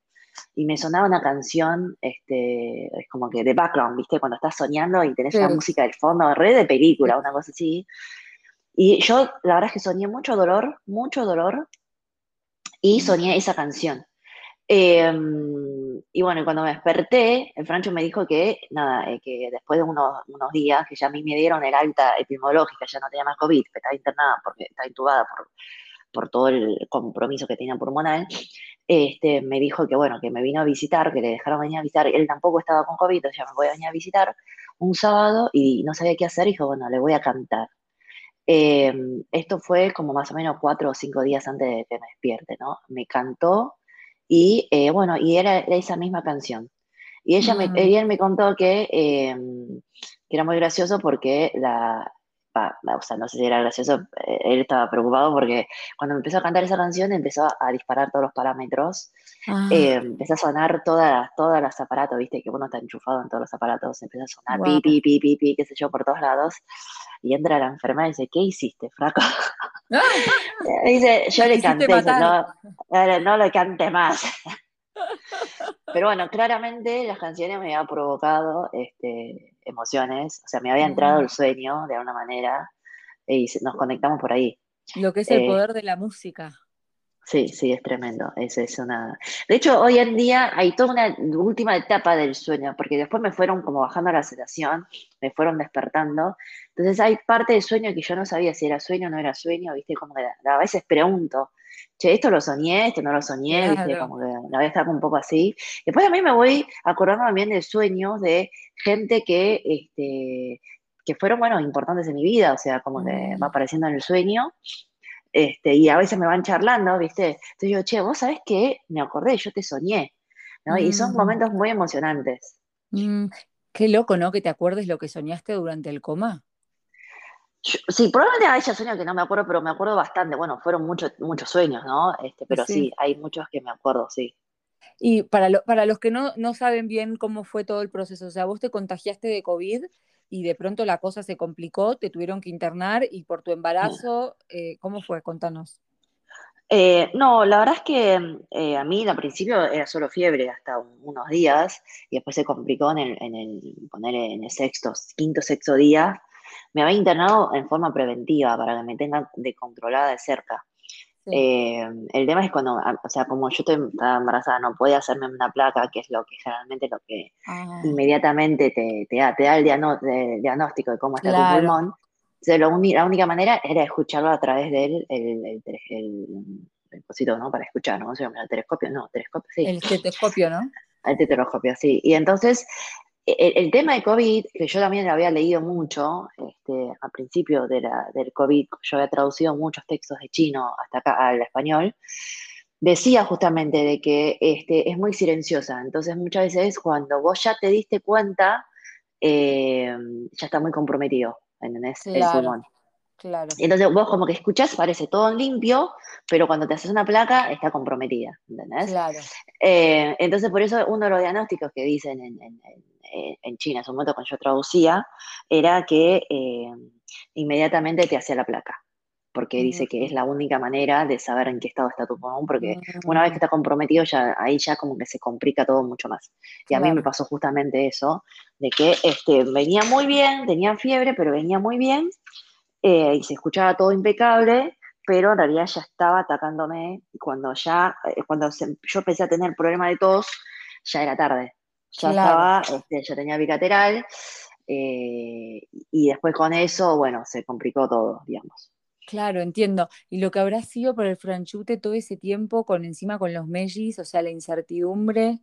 [0.55, 4.19] Y me sonaba una canción, este, es como que de background, ¿viste?
[4.19, 7.85] Cuando estás soñando y tenés una música del fondo, red de película, una cosa así.
[8.75, 11.67] Y yo, la verdad es que soñé mucho dolor, mucho dolor,
[12.81, 14.05] y soñé esa canción.
[14.67, 15.68] Em,
[16.11, 19.83] y bueno, cuando me desperté, el Francho me dijo que, nada, eh, que después de
[19.83, 23.23] unos, unos, días, que ya a mí me dieron el alta epidemiológica, ya no tenía
[23.25, 25.49] más COVID, que estaba internada porque estaba intubada por,
[26.11, 28.27] por todo el compromiso que tenía pulmonar,
[28.87, 31.83] este, me dijo que, bueno, que me vino a visitar, que le dejaron venir a
[31.83, 34.35] visitar, él tampoco estaba con COVID, ya me voy a venir a visitar
[34.79, 37.67] un sábado y no sabía qué hacer, y dijo, bueno, le voy a cantar.
[38.47, 42.07] Em, esto fue como más o menos cuatro o cinco días antes de que me
[42.07, 42.79] despierte, ¿no?
[42.87, 43.75] Me cantó
[44.29, 46.69] y eh, bueno, y era, esa misma canción.
[47.25, 49.81] Y ella me, él me contó que, em,
[50.29, 52.13] que, era muy gracioso porque la,
[52.53, 56.41] o sea, no sé si era gracioso, eh, él estaba preocupado porque cuando empezó a
[56.41, 59.11] cantar esa canción empezó a disparar todos los parámetros,
[59.47, 59.69] ah.
[59.71, 63.41] eh, empezó a sonar todas, todos los aparatos, viste que uno está enchufado en todos
[63.41, 66.21] los aparatos, empezó a sonar pi, pi, pi, pi, pi, qué sé yo, por todos
[66.21, 66.55] lados,
[67.21, 69.21] y entra la enfermera y dice, ¿qué hiciste, fraco?
[70.85, 72.45] dice, yo le canté, no,
[73.21, 74.23] no le cante más.
[75.93, 81.19] Pero bueno, claramente las canciones me habían provocado este, emociones, o sea, me había entrado
[81.19, 82.69] el sueño de alguna manera
[83.25, 84.59] y nos conectamos por ahí.
[84.95, 86.51] Lo que es el eh, poder de la música.
[87.29, 88.33] Sí, sí, es tremendo.
[88.35, 89.19] Es, es una...
[89.47, 93.31] De hecho, hoy en día hay toda una última etapa del sueño, porque después me
[93.31, 94.87] fueron como bajando la sedación,
[95.21, 96.35] me fueron despertando.
[96.69, 99.35] Entonces hay parte del sueño que yo no sabía si era sueño o no era
[99.35, 99.93] sueño, ¿viste?
[99.93, 101.51] Como que a veces pregunto,
[101.99, 103.99] che, esto lo soñé, esto no lo soñé, ¿viste?
[103.99, 105.55] Como que la voy a estar un poco así.
[105.85, 110.61] Después a mí me voy acordando también de sueños de gente que, este,
[111.05, 113.43] que fueron, bueno, importantes en mi vida, o sea, como que va mm.
[113.43, 114.51] apareciendo en el sueño
[115.31, 117.37] este, y a veces me van charlando, ¿viste?
[117.53, 120.13] Entonces yo, che, vos sabés qué, me acordé, yo te soñé,
[120.65, 120.77] ¿no?
[120.77, 121.17] Y son mm.
[121.17, 122.57] momentos muy emocionantes.
[122.91, 123.27] Mm,
[123.71, 124.31] qué loco, ¿no?
[124.31, 126.43] Que te acuerdes lo que soñaste durante el coma.
[127.61, 130.35] sí, probablemente haya sueños que no me acuerdo, pero me acuerdo bastante.
[130.35, 132.13] Bueno, fueron muchos muchos sueños, ¿no?
[132.23, 132.91] Este, pero sí.
[132.97, 134.35] hay muchos que me acuerdo, sí.
[134.99, 138.31] Y para, para los que no, no saben bien cómo fue todo el proceso, o
[138.31, 139.85] sea, vos te contagiaste de COVID
[140.29, 144.35] y de pronto la cosa se complicó, te tuvieron que internar y por tu embarazo,
[144.49, 145.21] eh, ¿cómo fue?
[145.21, 145.81] Contanos.
[146.71, 150.77] Eh, no, la verdad es que eh, a mí al principio era solo fiebre hasta
[150.77, 155.41] unos días y después se complicó en el, en el, poner en el sexto, quinto,
[155.41, 156.21] sexto día.
[156.73, 160.63] Me había internado en forma preventiva para que me tengan de controlada de cerca.
[161.31, 165.27] Eh, el tema es cuando, ah, o sea, como yo estoy embarazada, no puede hacerme
[165.27, 167.81] una placa, que es lo que generalmente lo que ah.
[167.83, 169.63] inmediatamente te, te, da, te da el
[170.41, 171.93] diagnóstico de cómo está tu pulmón.
[172.47, 177.51] la única manera era escucharlo a través del el, el, el, ¿no?
[177.51, 178.11] Para escuchar, ¿no?
[178.11, 179.65] el telescopio, no, telescopio, sí.
[179.65, 180.61] El telescopio, ¿no?
[181.05, 182.01] El telescopio, sí.
[182.03, 182.67] Y entonces
[183.37, 187.81] el, tema de COVID, que yo también lo había leído mucho, este, al principio de
[187.81, 191.95] la, del COVID, yo había traducido muchos textos de chino hasta acá al español,
[192.79, 195.81] decía justamente de que este, es muy silenciosa.
[195.81, 198.65] Entonces muchas veces cuando vos ya te diste cuenta,
[199.19, 199.95] eh,
[200.31, 202.05] ya está muy comprometido, ¿entendés?
[202.07, 202.63] el pulmón.
[203.17, 203.49] Claro.
[203.57, 205.91] Entonces vos como que escuchás, parece todo limpio,
[206.29, 208.91] pero cuando te haces una placa está comprometida, ¿entendés?
[208.91, 209.19] Claro.
[209.59, 212.61] Eh, entonces por eso uno de los diagnósticos que dicen en, en
[213.59, 215.05] China, en su momento cuando yo traducía,
[215.47, 216.71] era que eh,
[217.35, 218.81] inmediatamente te hacía la placa,
[219.31, 222.45] porque dice que es la única manera de saber en qué estado está tu pulmón,
[222.47, 226.09] porque una vez que está comprometido, ya, ahí ya como que se complica todo mucho
[226.09, 226.31] más.
[226.67, 228.23] Y a mí me pasó justamente eso,
[228.57, 232.09] de que este, venía muy bien, tenía fiebre, pero venía muy bien,
[232.81, 237.95] eh, y se escuchaba todo impecable, pero en realidad ya estaba atacándome, y cuando ya,
[238.27, 240.27] cuando yo empecé a tener problemas de tos,
[240.83, 241.55] ya era tarde
[241.91, 244.05] ya estaba, este, ya tenía bilateral,
[244.67, 248.71] eh, y después con eso, bueno, se complicó todo, digamos.
[249.07, 249.89] Claro, entiendo.
[250.11, 253.47] Y lo que habrá sido por el franchute todo ese tiempo con encima con los
[253.47, 255.39] mellis, o sea, la incertidumbre.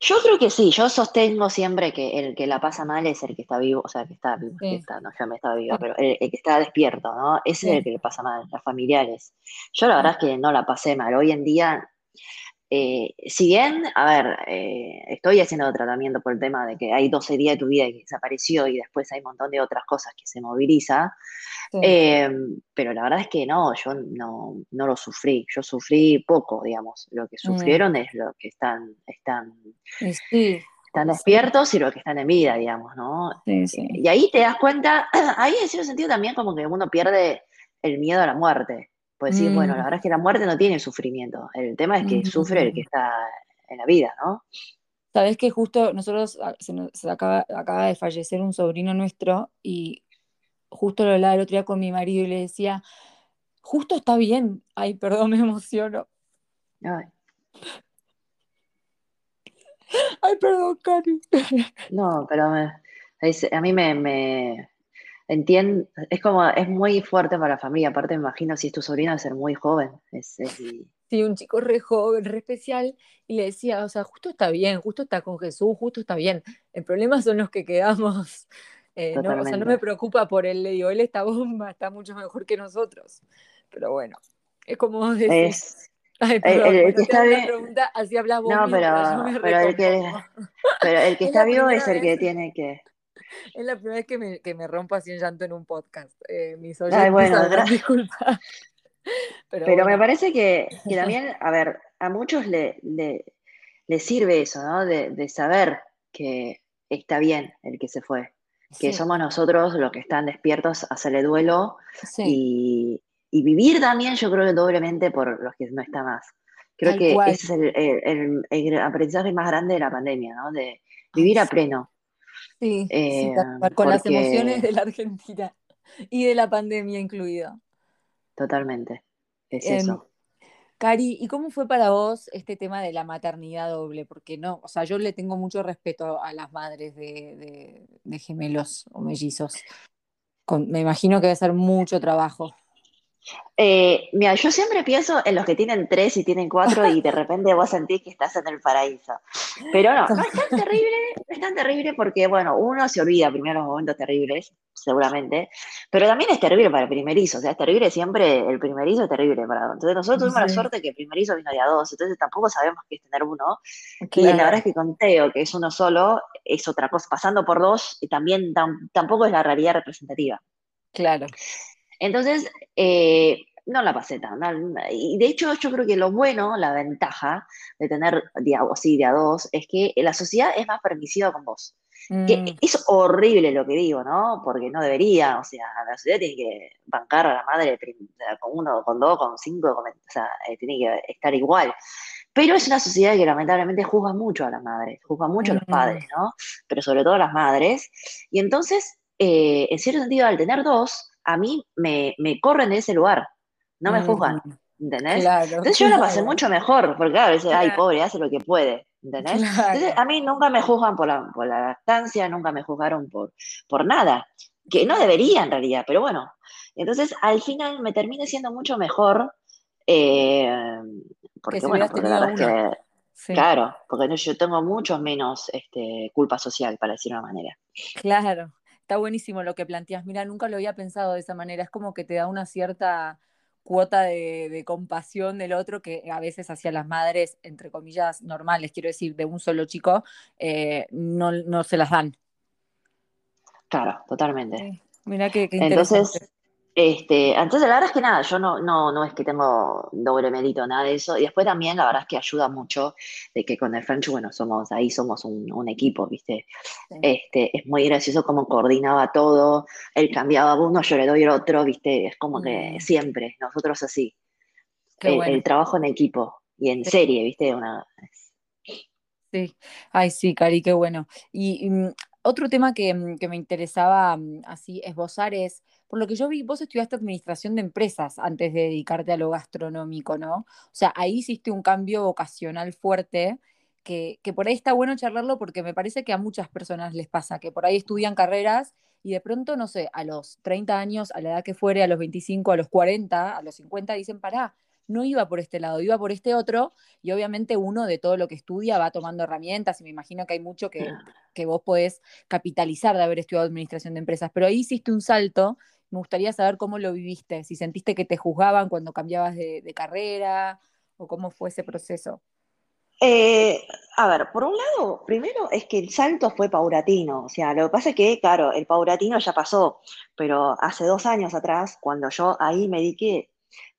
[0.00, 3.34] Yo creo que sí, yo sostengo siempre que el que la pasa mal es el
[3.34, 5.78] que está vivo, o sea, que está vivo, que está, no, ya me estaba viva,
[5.78, 7.40] pero el, que está despierto, ¿no?
[7.42, 9.32] Ese es el que le pasa mal, los familiares.
[9.72, 11.14] Yo la verdad es que no la pasé mal.
[11.14, 11.90] Hoy en día
[12.76, 17.08] eh, si bien, a ver, eh, estoy haciendo tratamiento por el tema de que hay
[17.08, 20.12] 12 días de tu vida que desapareció y después hay un montón de otras cosas
[20.16, 21.14] que se moviliza,
[21.80, 22.28] eh,
[22.74, 27.28] pero la verdad es que no, yo no, lo sufrí, yo sufrí poco, digamos, lo
[27.28, 27.46] que mm.
[27.46, 29.52] sufrieron es lo que están, están,
[30.00, 33.30] están despiertos y lo que están en vida, digamos, ¿no?
[33.46, 37.42] Y ahí te das cuenta, ahí en cierto sentido también como que uno pierde
[37.82, 38.90] el miedo a la muerte.
[39.18, 39.84] Pues sí, bueno, la mm.
[39.84, 41.48] verdad es que la muerte no tiene sufrimiento.
[41.54, 42.84] El tema es que sufre el que mm.
[42.84, 43.12] está
[43.68, 44.42] en la vida, ¿no?
[45.12, 50.02] Sabes que justo nosotros ah, se, acaba, de fallecer un sobrino nuestro y
[50.68, 52.82] justo lo hablaba el otro día con mi marido y le decía,
[53.60, 54.64] justo está bien.
[54.74, 56.08] Ay, perdón, me emociono.
[56.82, 57.06] Ay.
[60.20, 61.20] Ay, perdón, Cari.
[61.90, 64.68] No, pero a mí me,
[65.28, 68.82] entiendo, es como, es muy fuerte para la familia, aparte me imagino si es tu
[68.82, 69.90] sobrino de ser muy joven.
[70.12, 70.36] Es,
[71.10, 74.80] Sí, un chico re joven, re especial, y le decía, o sea, justo está bien,
[74.80, 76.42] justo está con Jesús, justo está bien.
[76.72, 78.48] El problema son los que quedamos.
[78.96, 81.90] Eh, no, o sea, no me preocupa por él, le digo, él está bomba, está
[81.90, 83.22] mucho mejor que nosotros.
[83.68, 84.16] Pero bueno,
[84.64, 85.90] es como decís.
[86.20, 87.44] Ay, perdón, el, que está bien...
[87.44, 90.00] pregunta, así vos No, pero, pero, el que,
[90.80, 92.82] pero el que está vivo es el que tiene que
[93.54, 96.12] es la primera vez que me, que me rompo así en llanto en un podcast.
[96.28, 98.40] Eh, mis oyentes, Ay, bueno, disculpa.
[99.50, 104.84] Pero, me parece que, que, también, a ver, a muchos le, le, sirve eso, ¿no?
[104.84, 105.80] De, saber
[106.12, 108.32] que está bien el que se fue.
[108.80, 111.76] Que somos nosotros los que están despiertos a hacerle duelo
[112.18, 113.00] y,
[113.30, 116.26] y, vivir también, yo creo doblemente por los que no está más.
[116.76, 120.50] Creo que ese es el, el, aprendizaje más grande de la pandemia, ¿no?
[120.50, 120.82] De
[121.14, 121.92] vivir a pleno.
[122.60, 123.34] Sí, eh,
[123.74, 125.54] con las emociones de la Argentina
[126.10, 127.58] y de la pandemia incluida.
[128.34, 129.02] Totalmente,
[129.50, 130.08] es em, eso.
[130.78, 134.04] Cari, ¿y cómo fue para vos este tema de la maternidad doble?
[134.06, 137.86] Porque no, o sea, yo le tengo mucho respeto a las madres de,
[138.18, 139.54] gemelos o mellizos.
[140.68, 142.54] me imagino que debe ser mucho trabajo.
[143.56, 147.10] Eh, mira, yo siempre pienso en los que tienen tres y tienen cuatro y de
[147.12, 149.12] repente vos sentís que estás en el paraíso.
[149.72, 150.96] Pero no, no es tan terrible,
[151.28, 155.48] es tan terrible porque, bueno, uno se olvida primero los momentos terribles, seguramente,
[155.90, 159.08] pero también es terrible para el primerizo, o sea, es terrible siempre, el primerizo es
[159.08, 162.18] terrible para Entonces nosotros tuvimos la suerte que el primerizo vino de a dos, entonces
[162.18, 163.60] tampoco sabemos qué es tener uno.
[164.00, 167.44] Y la verdad es que con Teo, que es uno solo, es otra cosa, pasando
[167.44, 168.52] por dos, también
[168.92, 170.40] tampoco es la realidad representativa.
[170.92, 171.26] Claro.
[171.98, 174.74] Entonces, eh, no la pasé tan mal.
[174.90, 177.46] Y de hecho, yo creo que lo bueno, la ventaja
[177.78, 181.74] de tener día, sí, día dos, es que la sociedad es más permisiva con vos.
[182.26, 182.58] Que mm.
[182.60, 184.42] es horrible lo que digo, ¿no?
[184.44, 187.78] Porque no debería, o sea, la sociedad tiene que bancar a la madre
[188.40, 191.74] con uno, con dos, con cinco, o sea, eh, tiene que estar igual.
[192.34, 195.64] Pero es una sociedad que lamentablemente juzga mucho a las madres, juzga mucho a los
[195.64, 196.34] padres, ¿no?
[196.66, 197.90] Pero sobre todo a las madres.
[198.30, 202.78] Y entonces, eh, en cierto sentido, al tener dos, a mí me, me corren de
[202.78, 203.28] ese lugar,
[203.80, 204.40] no me juzgan.
[204.78, 205.24] ¿Entendés?
[205.24, 208.86] Entonces yo la pasé mucho mejor, porque claro, dice, ay, pobre, hace lo que puede.
[209.02, 209.42] ¿Entendés?
[209.42, 213.32] Entonces a mí nunca me juzgan por la, por la lactancia, nunca me juzgaron por,
[213.68, 214.26] por nada,
[214.68, 216.32] que no debería en realidad, pero bueno.
[216.74, 219.32] Entonces al final me termina siendo mucho mejor,
[219.86, 220.50] eh,
[221.42, 222.76] porque bueno, porque la verdad es
[223.26, 227.58] que, claro, porque yo tengo mucho menos este, culpa social, para decirlo de una manera.
[228.00, 228.52] Claro,
[228.84, 230.04] está buenísimo lo que planteas.
[230.04, 231.62] Mira, nunca lo había pensado de esa manera.
[231.62, 233.18] Es como que te da una cierta
[233.62, 238.88] cuota de, compasión del otro que a veces hacia las madres, entre comillas, normales, quiero
[238.88, 240.04] decir, de un solo chico,
[240.38, 242.14] eh, no, se las dan.
[243.68, 244.82] Claro, totalmente.
[245.06, 246.30] Mira qué, qué Entonces,
[246.74, 250.30] este, entonces, la verdad es que nada, yo no, no, no es que tengo doble
[250.30, 251.16] mérito, nada de eso.
[251.16, 252.96] Y después también, la verdad es que ayuda mucho
[253.32, 256.46] de que con el French, bueno, somos ahí, somos un, equipo, ¿viste?
[257.00, 259.66] Este, es muy gracioso cómo coordinaba todo.
[259.94, 262.06] Él cambiaba uno, yo le doy el otro, ¿viste?
[262.06, 262.80] Es como que mm.
[262.80, 264.14] siempre, nosotros así.
[265.00, 267.54] El, trabajo en equipo y en serie, ¿viste?
[267.54, 267.86] Una,
[269.34, 269.56] Sí,
[269.90, 271.08] ay, sí, Cari, qué bueno.
[271.32, 271.88] Y, mm,
[272.22, 276.42] otro tema que, mm, que, me interesaba así esbozar es por lo que yo vi,
[276.42, 280.34] vos estudiaste administración de empresas antes de dedicarte a lo gastronómico, ¿no?
[280.38, 283.38] O sea, ahí hiciste un cambio vocacional fuerte.
[283.82, 287.06] Que, que por ahí está bueno charlarlo porque me parece que a muchas personas les
[287.06, 291.12] pasa, que por ahí estudian carreras y de pronto, no sé, a los 30 años,
[291.12, 294.18] a la edad que fuere, a los 25, a los 40, a los 50, dicen,
[294.18, 294.54] pará,
[294.86, 298.28] no iba por este lado, iba por este otro, y obviamente uno de todo lo
[298.28, 300.90] que estudia va tomando herramientas, y me imagino que hay mucho que,
[301.34, 305.58] que vos podés capitalizar de haber estudiado administración de empresas, pero ahí hiciste un salto,
[305.94, 310.58] me gustaría saber cómo lo viviste, si sentiste que te juzgaban cuando cambiabas de, carrera,
[310.96, 312.20] o cómo fue ese proceso.
[313.00, 313.60] Eh,
[313.96, 317.64] a ver, por un lado, primero es que el salto fue paulatino, o sea, lo
[317.64, 319.80] que pasa es que, claro, el paulatino ya pasó,
[320.16, 323.30] pero hace dos años atrás, cuando yo ahí me dediqué,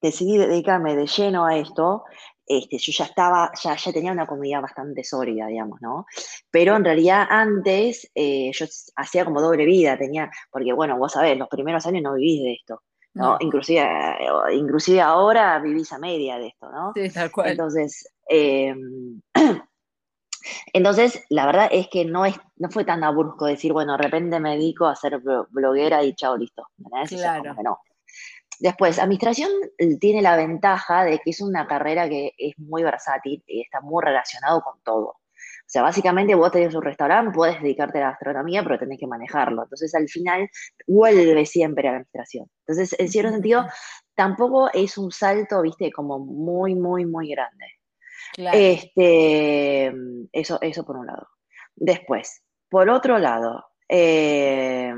[0.02, 2.04] decidí dedicarme de lleno a esto,
[2.48, 6.06] este, yo ya estaba, ya, ya tenía una comunidad bastante sólida, digamos, ¿no?
[6.52, 11.38] Pero en realidad antes eh, yo hacía como doble vida, tenía, porque bueno, vos sabés,
[11.38, 12.82] los primeros años no vivís de esto,
[13.14, 13.38] ¿no?
[13.40, 16.92] Inclusive, eh, inclusive ahora vivís a media de esto, ¿no?
[16.96, 17.50] Sí, tal cual.
[17.50, 18.76] Entonces, eh,
[20.74, 24.40] entonces, la verdad es que no, es, no fue tan abrupto decir, bueno, de repente
[24.40, 26.68] me dedico a ser bloguera y chao, listo.
[27.10, 27.56] Claro.
[27.64, 27.80] no.
[28.60, 29.52] Después, administración
[30.00, 34.04] tiene la ventaja de que es una carrera que es muy versátil y está muy
[34.04, 35.18] relacionado con todo.
[35.66, 39.08] O sea, básicamente vos tenés un restaurante, puedes dedicarte a la gastronomía, pero tenés que
[39.08, 39.64] manejarlo.
[39.64, 40.48] Entonces, al final,
[40.86, 42.48] vuelve siempre a la administración.
[42.68, 43.66] Entonces, en cierto sentido,
[44.14, 47.66] tampoco es un salto, viste, como muy, muy, muy grande.
[48.38, 49.92] Este,
[50.32, 51.28] eso, eso por un lado.
[51.76, 54.94] Después, por otro lado, eh,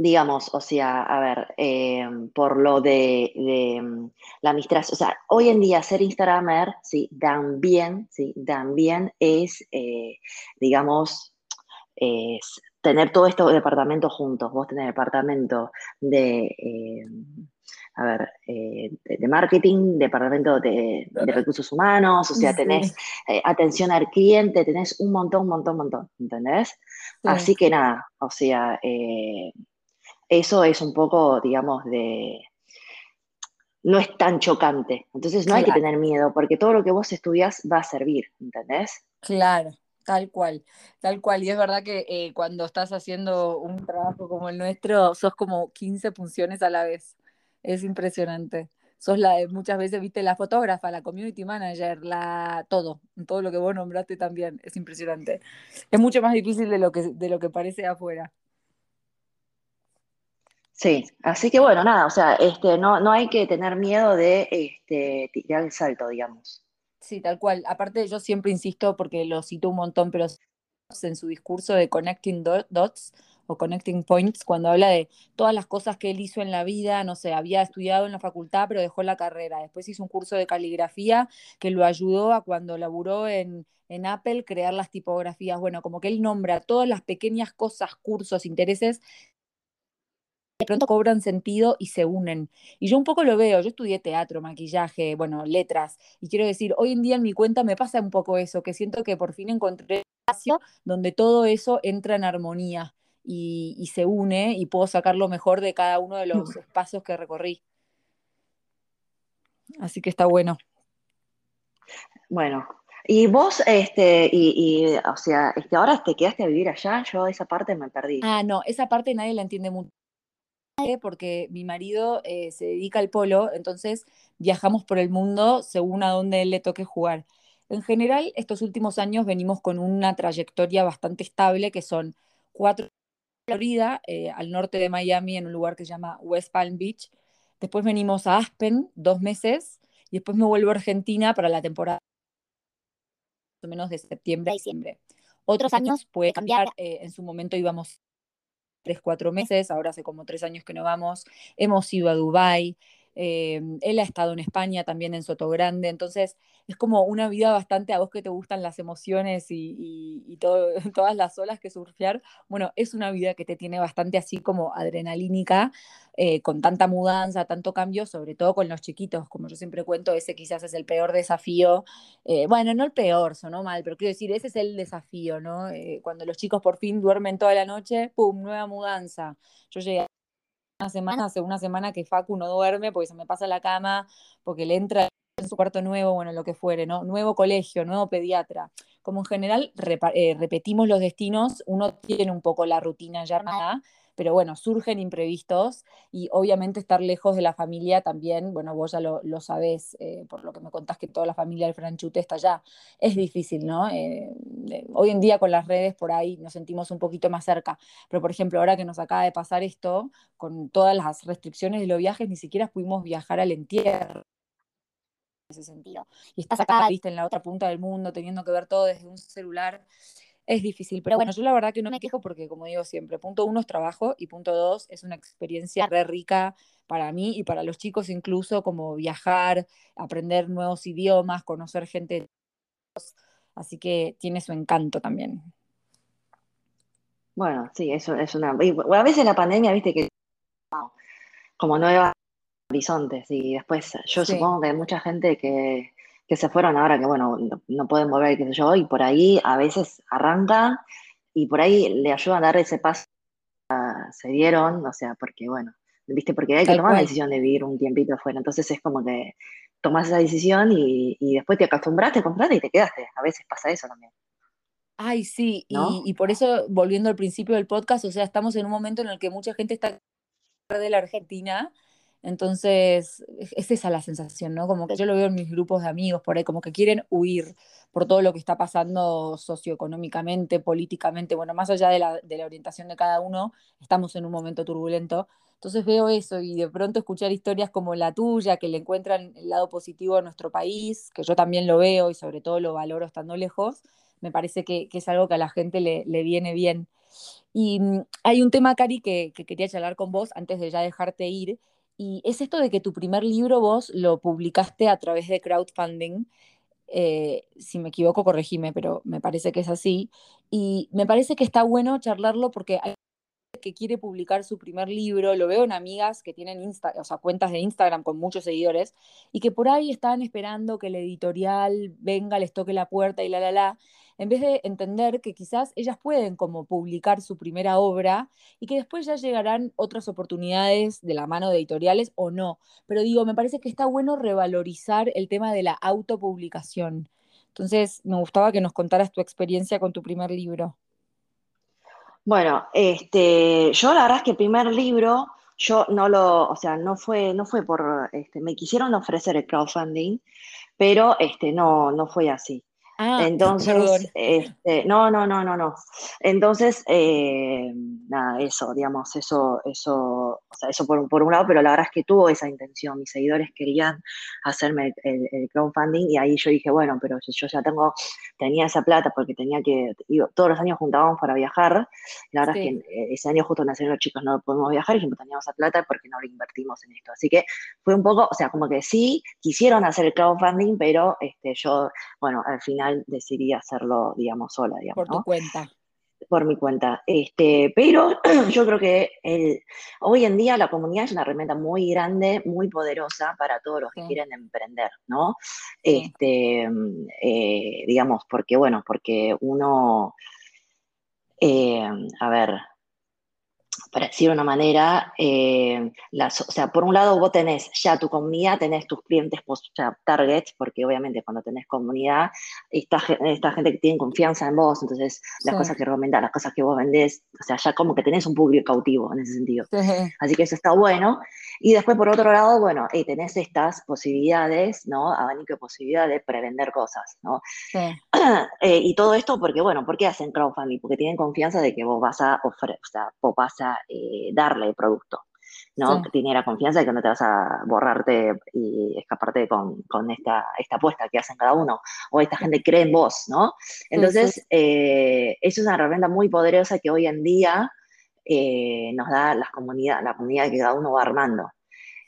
[0.00, 3.30] digamos, o sea, a ver, eh, por lo de,
[4.40, 10.16] la administración, o sea, hoy en día ser Instagramer, sí, también, sí, también es, eh,
[10.58, 11.34] digamos,
[11.96, 14.50] es tener todos estos departamentos juntos.
[14.52, 16.56] Vos tenés el departamento de
[18.00, 22.94] a ver, eh, de marketing, departamento de, recursos humanos, o sea, tenés
[23.28, 26.78] eh, atención al cliente, tenés un montón, un montón, un montón, ¿entendés?
[27.22, 29.52] Así que nada, o sea, eh,
[30.30, 32.40] eso es un poco, digamos, de...
[33.82, 37.12] No es tan chocante, entonces no hay que tener miedo, porque todo lo que vos
[37.12, 39.04] estudias va a servir, ¿entendés?
[39.20, 39.70] Claro,
[40.04, 40.64] Tal cual,
[41.00, 41.44] tal cual.
[41.44, 46.12] Y es verdad que cuando estás haciendo un trabajo como el nuestro, sos como 15
[46.12, 47.16] funciones a la vez
[47.62, 48.70] es impresionante.
[48.98, 53.58] Sos la, muchas veces, viste, la fotógrafa, la community manager, la, todo, todo lo que
[53.58, 55.40] vos nombraste también, es impresionante.
[55.90, 58.32] Es mucho más difícil de lo que, de lo que parece afuera.
[60.80, 64.48] Sí, así que bueno, nada, o sea, este, no, no hay que tener miedo de
[64.50, 66.64] este, tirar el salto, digamos.
[67.00, 67.62] Sí, tal cual.
[67.66, 70.26] Aparte, yo siempre insisto, porque lo cito un montón, pero
[71.02, 73.12] en su discurso de Connecting Dots,
[73.46, 77.04] o Connecting Points, cuando habla de todas las cosas que él hizo en la vida,
[77.04, 79.60] no sé, había estudiado en la facultad, pero dejó la carrera.
[79.60, 84.44] Después hizo un curso de caligrafía que lo ayudó a cuando laburó en, en Apple
[84.44, 85.58] crear las tipografías.
[85.60, 89.00] Bueno, como que él nombra todas las pequeñas cosas, cursos, intereses
[90.60, 92.50] de pronto cobran sentido y se unen.
[92.78, 96.74] Y yo un poco lo veo, yo estudié teatro, maquillaje, bueno, letras, y quiero decir,
[96.76, 99.32] hoy en día en mi cuenta me pasa un poco eso, que siento que por
[99.32, 102.94] fin encontré un espacio donde todo eso entra en armonía
[103.24, 107.16] y, se une y puedo sacar lo mejor de cada uno de los espacios que
[107.16, 107.62] recorrí.
[109.80, 110.58] Así que está bueno.
[112.28, 112.68] Bueno,
[113.04, 117.46] y vos, este, y, o sea, este, ahora te quedaste a vivir allá, yo esa
[117.46, 118.20] parte me perdí.
[118.22, 119.90] Ah, no, esa parte nadie la entiende mucho
[121.00, 124.04] porque mi marido eh, se dedica al polo, entonces
[124.38, 127.26] viajamos por el mundo según a dónde él le toque jugar.
[127.68, 132.14] En general, estos últimos años venimos con una trayectoria bastante estable, que son
[132.52, 132.90] cuatro
[133.46, 137.10] Florida, eh, al norte de Miami, en un lugar que se llama West Palm Beach.
[137.60, 142.00] Después venimos a Aspen, dos meses, y después me vuelvo a Argentina para la temporada
[143.60, 145.00] más o menos de septiembre a diciembre.
[145.44, 148.00] Otros años puede cambiar, eh, en su momento íbamos
[148.82, 151.24] tres, cuatro meses, ahora hace como tres años que no vamos,
[151.56, 152.76] hemos ido a Dubái,
[153.14, 156.36] eh, él ha estado en España también en Soto Grande, entonces
[156.68, 160.38] es como una vida bastante a vos que te gustan las emociones y,
[160.94, 162.22] todas las olas que surfear.
[162.48, 165.72] Bueno, es una vida que te tiene bastante así como adrenalínica,
[166.16, 170.14] eh, con tanta mudanza, tanto cambio, sobre todo con los chiquitos, como yo siempre cuento,
[170.14, 171.84] ese quizás es el peor desafío.
[172.24, 175.68] Eh, bueno, no el peor, sonó mal, pero quiero decir, ese es el desafío, ¿no?
[176.02, 178.42] cuando los chicos por fin duermen toda la noche, ¡pum!
[178.42, 179.36] Nueva mudanza.
[179.70, 180.06] Yo llegué
[180.80, 184.08] una semana, hace una semana que Facu no duerme porque se me pasa la cama,
[184.42, 187.04] porque le entra en su cuarto nuevo, bueno, lo que fuere, ¿no?
[187.04, 188.70] Nuevo colegio, nuevo pediatra.
[189.02, 189.72] Como en general
[190.14, 193.82] eh, repetimos los destinos, uno tiene un poco la rutina ya armada,
[194.20, 199.00] pero bueno, surgen imprevistos y obviamente estar lejos de la familia también, bueno, vos ya
[199.00, 202.34] lo, sabés, eh, por lo que me contás que toda la familia del Franchute está
[202.34, 202.62] allá,
[202.98, 203.88] es difícil, ¿no?
[203.88, 204.30] Eh,
[204.92, 207.78] hoy en día con las redes por ahí nos sentimos un poquito más cerca.
[208.10, 211.86] Pero por ejemplo, ahora que nos acaba de pasar esto, con todas las restricciones de
[211.86, 214.26] los viajes, ni siquiera pudimos viajar al entierro
[215.48, 216.06] ese sentido.
[216.36, 219.06] Y estás acá, viste, en la otra punta del mundo, teniendo que ver todo desde
[219.06, 219.86] un celular,
[220.50, 221.00] es difícil.
[221.00, 223.60] Pero bueno, yo la verdad que no me quejo porque, como digo siempre, punto uno
[223.60, 226.56] es trabajo y punto dos es una experiencia re rica
[226.88, 232.28] para mí y para los chicos incluso, como viajar, aprender nuevos idiomas, conocer gente.
[233.54, 235.40] Así que tiene su encanto también.
[237.36, 238.50] Bueno, sí, eso es una...
[238.50, 240.08] A veces la pandemia, viste que
[241.56, 242.12] como nueva
[242.70, 245.92] horizontes y después yo supongo que hay mucha gente que,
[246.36, 247.36] se fueron ahora que bueno,
[247.68, 250.78] no, pueden volver, qué sé yo, y por ahí a veces arrancan
[251.34, 253.04] y por ahí le ayudan a dar ese paso
[254.12, 255.72] se dieron, o sea, porque bueno,
[256.06, 259.04] viste, porque hay que tomar la decisión de vivir un tiempito afuera, entonces es como
[259.04, 259.34] que
[259.80, 263.86] tomas esa decisión y, después te acostumbraste, compraste y te quedaste, a veces pasa eso
[263.88, 264.12] también.
[264.96, 268.66] Ay, sí, y, y, por eso, volviendo al principio del podcast, o sea, estamos en
[268.66, 270.00] un momento en el que mucha gente está
[270.68, 271.72] de la Argentina
[272.22, 274.66] entonces, es esa la sensación, ¿no?
[274.66, 277.04] Como que yo lo veo en mis grupos de amigos por ahí, como que quieren
[277.08, 277.56] huir
[277.92, 282.46] por todo lo que está pasando socioeconómicamente, políticamente, bueno, más allá de la, de la
[282.46, 285.28] orientación de cada uno, estamos en un momento turbulento.
[285.54, 289.48] Entonces veo eso y de pronto escuchar historias como la tuya, que le encuentran el
[289.48, 293.04] lado positivo a nuestro país, que yo también lo veo y sobre todo lo valoro
[293.06, 293.82] estando lejos,
[294.20, 296.86] me parece que, que es algo que a la gente le, le viene bien.
[297.52, 300.80] Y mm, hay un tema, Cari, que, que, quería charlar con vos antes de ya
[300.80, 301.58] dejarte ir,
[302.00, 306.24] y es esto de que tu primer libro vos lo publicaste a través de crowdfunding.
[306.86, 310.10] Eh, si me equivoco, corregime, pero me parece que es así.
[310.50, 312.80] Y me parece que está bueno charlarlo porque
[313.60, 317.18] que quiere publicar su primer libro, lo veo en amigas que tienen Insta, o sea,
[317.18, 318.94] cuentas de Instagram con muchos seguidores
[319.32, 323.28] y que por ahí están esperando que el editorial venga, les toque la puerta y
[323.28, 323.78] la la la
[324.18, 328.28] en vez de entender que quizás ellas pueden como publicar su primera obra
[328.58, 332.58] y que después ya llegarán otras oportunidades de la mano de editoriales o no.
[332.86, 337.08] Pero digo, me parece que está bueno revalorizar el tema de la autopublicación.
[337.48, 340.76] Entonces, me gustaba que nos contaras tu experiencia con tu primer libro.
[342.24, 346.76] Bueno, este, yo la verdad es que el primer libro, yo no lo, o sea,
[346.76, 350.18] no fue, no fue por, este, me quisieron ofrecer el crowdfunding,
[350.76, 352.62] pero este, no, no fue así.
[353.02, 355.74] Ah, Entonces, este, no, no, no, no, no.
[356.20, 361.62] Entonces, eh, nada, eso, digamos, eso, eso, o sea, eso por, por, un lado, pero
[361.62, 362.98] la verdad es que tuvo esa intención.
[362.98, 364.02] Mis seguidores querían
[364.44, 367.94] hacerme el, crowdfunding y ahí yo dije, bueno, pero yo ya tengo,
[368.38, 369.94] tenía esa plata porque tenía que,
[370.34, 371.88] todos los años juntábamos para viajar.
[372.32, 375.00] La verdad es que eh, ese año justo nacieron los chicos, no podemos viajar y
[375.00, 377.12] teníamos esa plata porque no lo invertimos en esto.
[377.12, 377.46] Así que
[377.82, 381.88] fue un poco, o sea, como que sí, quisieron hacer el crowdfunding, pero este, yo,
[382.20, 385.06] bueno, al final decidí hacerlo, digamos, sola, digamos.
[385.06, 385.70] Por tu cuenta.
[386.28, 387.02] Por mi cuenta.
[387.06, 388.20] Este, pero
[388.50, 389.60] yo creo que el,
[390.00, 393.92] hoy en día la comunidad es una herramienta muy grande, muy poderosa para todos los
[393.92, 395.36] que quieren emprender, ¿no?
[395.82, 396.68] Este,
[397.22, 400.14] eh, digamos, porque, bueno, porque uno,
[401.40, 401.88] eh,
[402.20, 402.50] a ver,
[403.90, 407.98] para decir de una manera, eh, las, o sea, por un lado vos tenés ya
[407.98, 409.40] tu comunidad, tenés tus clientes,
[409.74, 412.30] sea, targets, porque obviamente cuando tenés comunidad,
[412.70, 416.52] esta, esta gente que tiene confianza en vos, entonces las cosas que recomendás, las cosas
[416.54, 419.66] que vos vendés, o sea, ya como que tenés un público cautivo en ese sentido.
[420.18, 421.20] Así que eso está bueno.
[421.60, 425.12] Y después, por otro lado, bueno, eh, tenés estas posibilidades, ¿no?
[425.12, 427.40] Abanico de posibilidades de prevender cosas, ¿no?
[428.62, 430.80] Eh, y todo esto porque, bueno, ¿por qué hacen crowdfunding?
[430.80, 434.30] Porque tienen confianza de que vos vas a ofrecer, o sea, vos vas a eh,
[434.32, 435.20] darle el producto,
[435.76, 436.02] ¿no?
[436.02, 440.10] Que tiene la confianza de que no te vas a borrarte y escaparte con, con
[440.10, 443.54] esta, esta apuesta que hacen cada uno, o esta gente cree en vos, ¿no?
[443.88, 447.70] Entonces, eh, es una herramienta muy poderosa que hoy en día
[448.24, 451.50] eh, nos da las comunidad, la comunidad que cada uno va armando.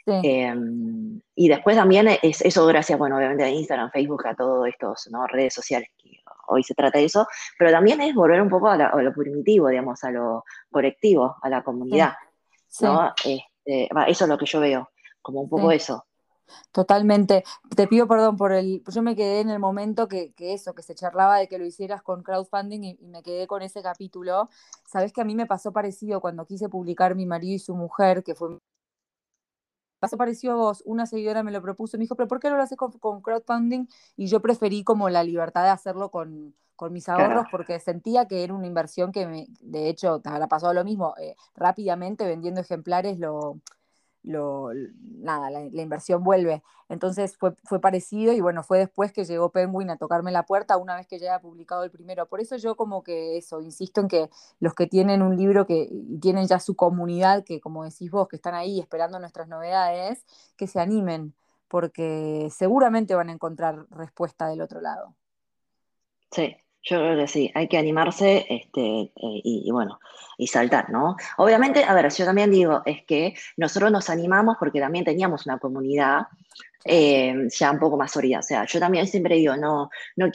[0.07, 5.09] Em, y después también es eso gracias, bueno, obviamente a Instagram, Facebook, a todos estos
[5.11, 5.26] ¿no?
[5.26, 7.26] redes sociales que hoy se trata de eso,
[7.59, 11.62] pero también es volver un poco a, lo primitivo, digamos, a lo colectivo, a la
[11.62, 12.14] comunidad.
[12.80, 13.12] ¿no?
[13.24, 14.90] Este, eso es lo que yo veo,
[15.20, 16.05] como un poco eso.
[16.70, 17.44] Totalmente.
[17.74, 18.82] Te pido perdón por el.
[18.86, 22.03] Yo me quedé en el momento que, eso, que se charlaba de que lo hicieras
[22.03, 24.48] con crowdfunding y, me quedé con ese capítulo.
[24.86, 28.22] Sabes que a mí me pasó parecido cuando quise publicar Mi marido y su mujer,
[28.22, 28.59] que fue
[30.03, 32.57] pasó parecido a vos, una seguidora me lo propuso, me dijo, pero ¿por qué no
[32.57, 33.86] lo haces con, crowdfunding?
[34.16, 36.57] Y yo preferí como la libertad de hacerlo con,
[36.90, 40.74] mis ahorros porque sentía que era una inversión que, me, de hecho, te habrá pasado
[40.74, 43.61] lo mismo, eh, rápidamente vendiendo ejemplares lo,
[44.22, 44.70] lo,
[45.00, 46.62] nada, la, inversión vuelve.
[46.88, 50.76] Entonces fue, fue parecido y bueno, fue después que llegó Penguin a tocarme la puerta
[50.76, 52.26] una vez que ya había publicado el primero.
[52.26, 55.90] Por eso yo como que eso, insisto en que los que tienen un libro que
[56.20, 60.24] tienen ya su comunidad, que como decís vos, que están ahí esperando nuestras novedades,
[60.56, 61.34] que se animen,
[61.68, 65.14] porque seguramente van a encontrar respuesta del otro lado.
[66.30, 70.01] Sí, yo creo que sí, hay que animarse este, eh, y, bueno,
[70.37, 71.16] y saltar, ¿no?
[71.37, 75.59] Obviamente, a ver, yo también digo, es que nosotros nos animamos porque también teníamos una
[75.59, 76.26] comunidad
[76.85, 78.41] eh, ya un poco más sólida.
[78.41, 80.30] O sea, yo también siempre digo, no, no,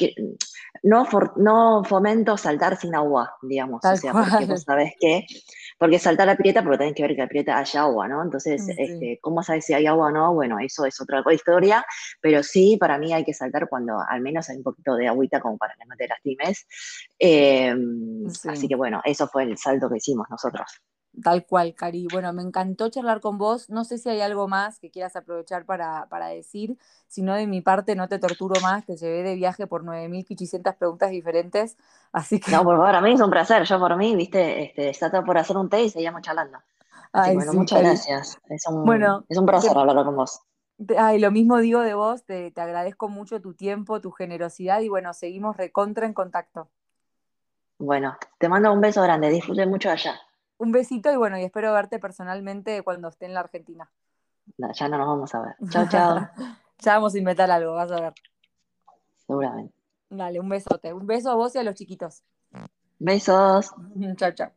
[0.84, 3.84] no, no fomento saltar sin agua, digamos.
[3.84, 5.26] o sea, porque vos sabés que
[5.78, 8.24] porque saltar la prieta, porque tenés que ver que la prieta haya agua, ¿no?
[8.24, 10.34] Entonces, este, ¿cómo sabes si hay agua o no?
[10.34, 11.86] Bueno, eso es otra historia,
[12.20, 15.40] pero sí, para mí hay que saltar cuando al menos hay un poquito de agüita
[15.40, 16.66] como para que no te lastimes.
[17.20, 20.82] Em, así que bueno, eso fue el salto que hicimos nosotros.
[21.24, 22.08] Tal cual, Cari.
[22.12, 23.70] Bueno, me encantó charlar con vos.
[23.70, 26.78] No sé si hay algo más que quieras aprovechar para, para decir.
[27.08, 28.86] Si no, de mi parte, no te torturo más.
[28.86, 31.78] Te llevé de viaje por 9.500 preguntas diferentes.
[32.12, 32.52] Así que...
[32.52, 33.64] No, por favor, a mí es un placer.
[33.64, 36.60] Yo por mí, viste, este, está todo por hacer un té y seguíamos charlando.
[37.14, 38.38] Así bueno, muchas gracias.
[38.50, 40.42] Es un, bueno, es un placer hablar con vos.
[40.98, 42.26] Ay, lo mismo digo de vos.
[42.26, 46.70] Te, te agradezco mucho tu tiempo, tu generosidad y bueno, seguimos recontra en contacto.
[47.80, 49.30] Bueno, te mando un beso grande.
[49.30, 50.20] Disfrute mucho allá.
[50.58, 53.92] Un besito y bueno, y espero verte personalmente cuando esté en la Argentina.
[54.58, 55.56] ya no nos vamos a ver.
[55.70, 56.30] Chao, chao.
[56.80, 58.14] ya vamos a inventar algo, vas a ver.
[59.26, 59.74] Seguramente.
[60.10, 60.94] Dale, un besote.
[60.94, 62.24] Un beso a vos y a los chiquitos.
[63.00, 63.72] Besos.
[64.18, 64.57] chao, chao.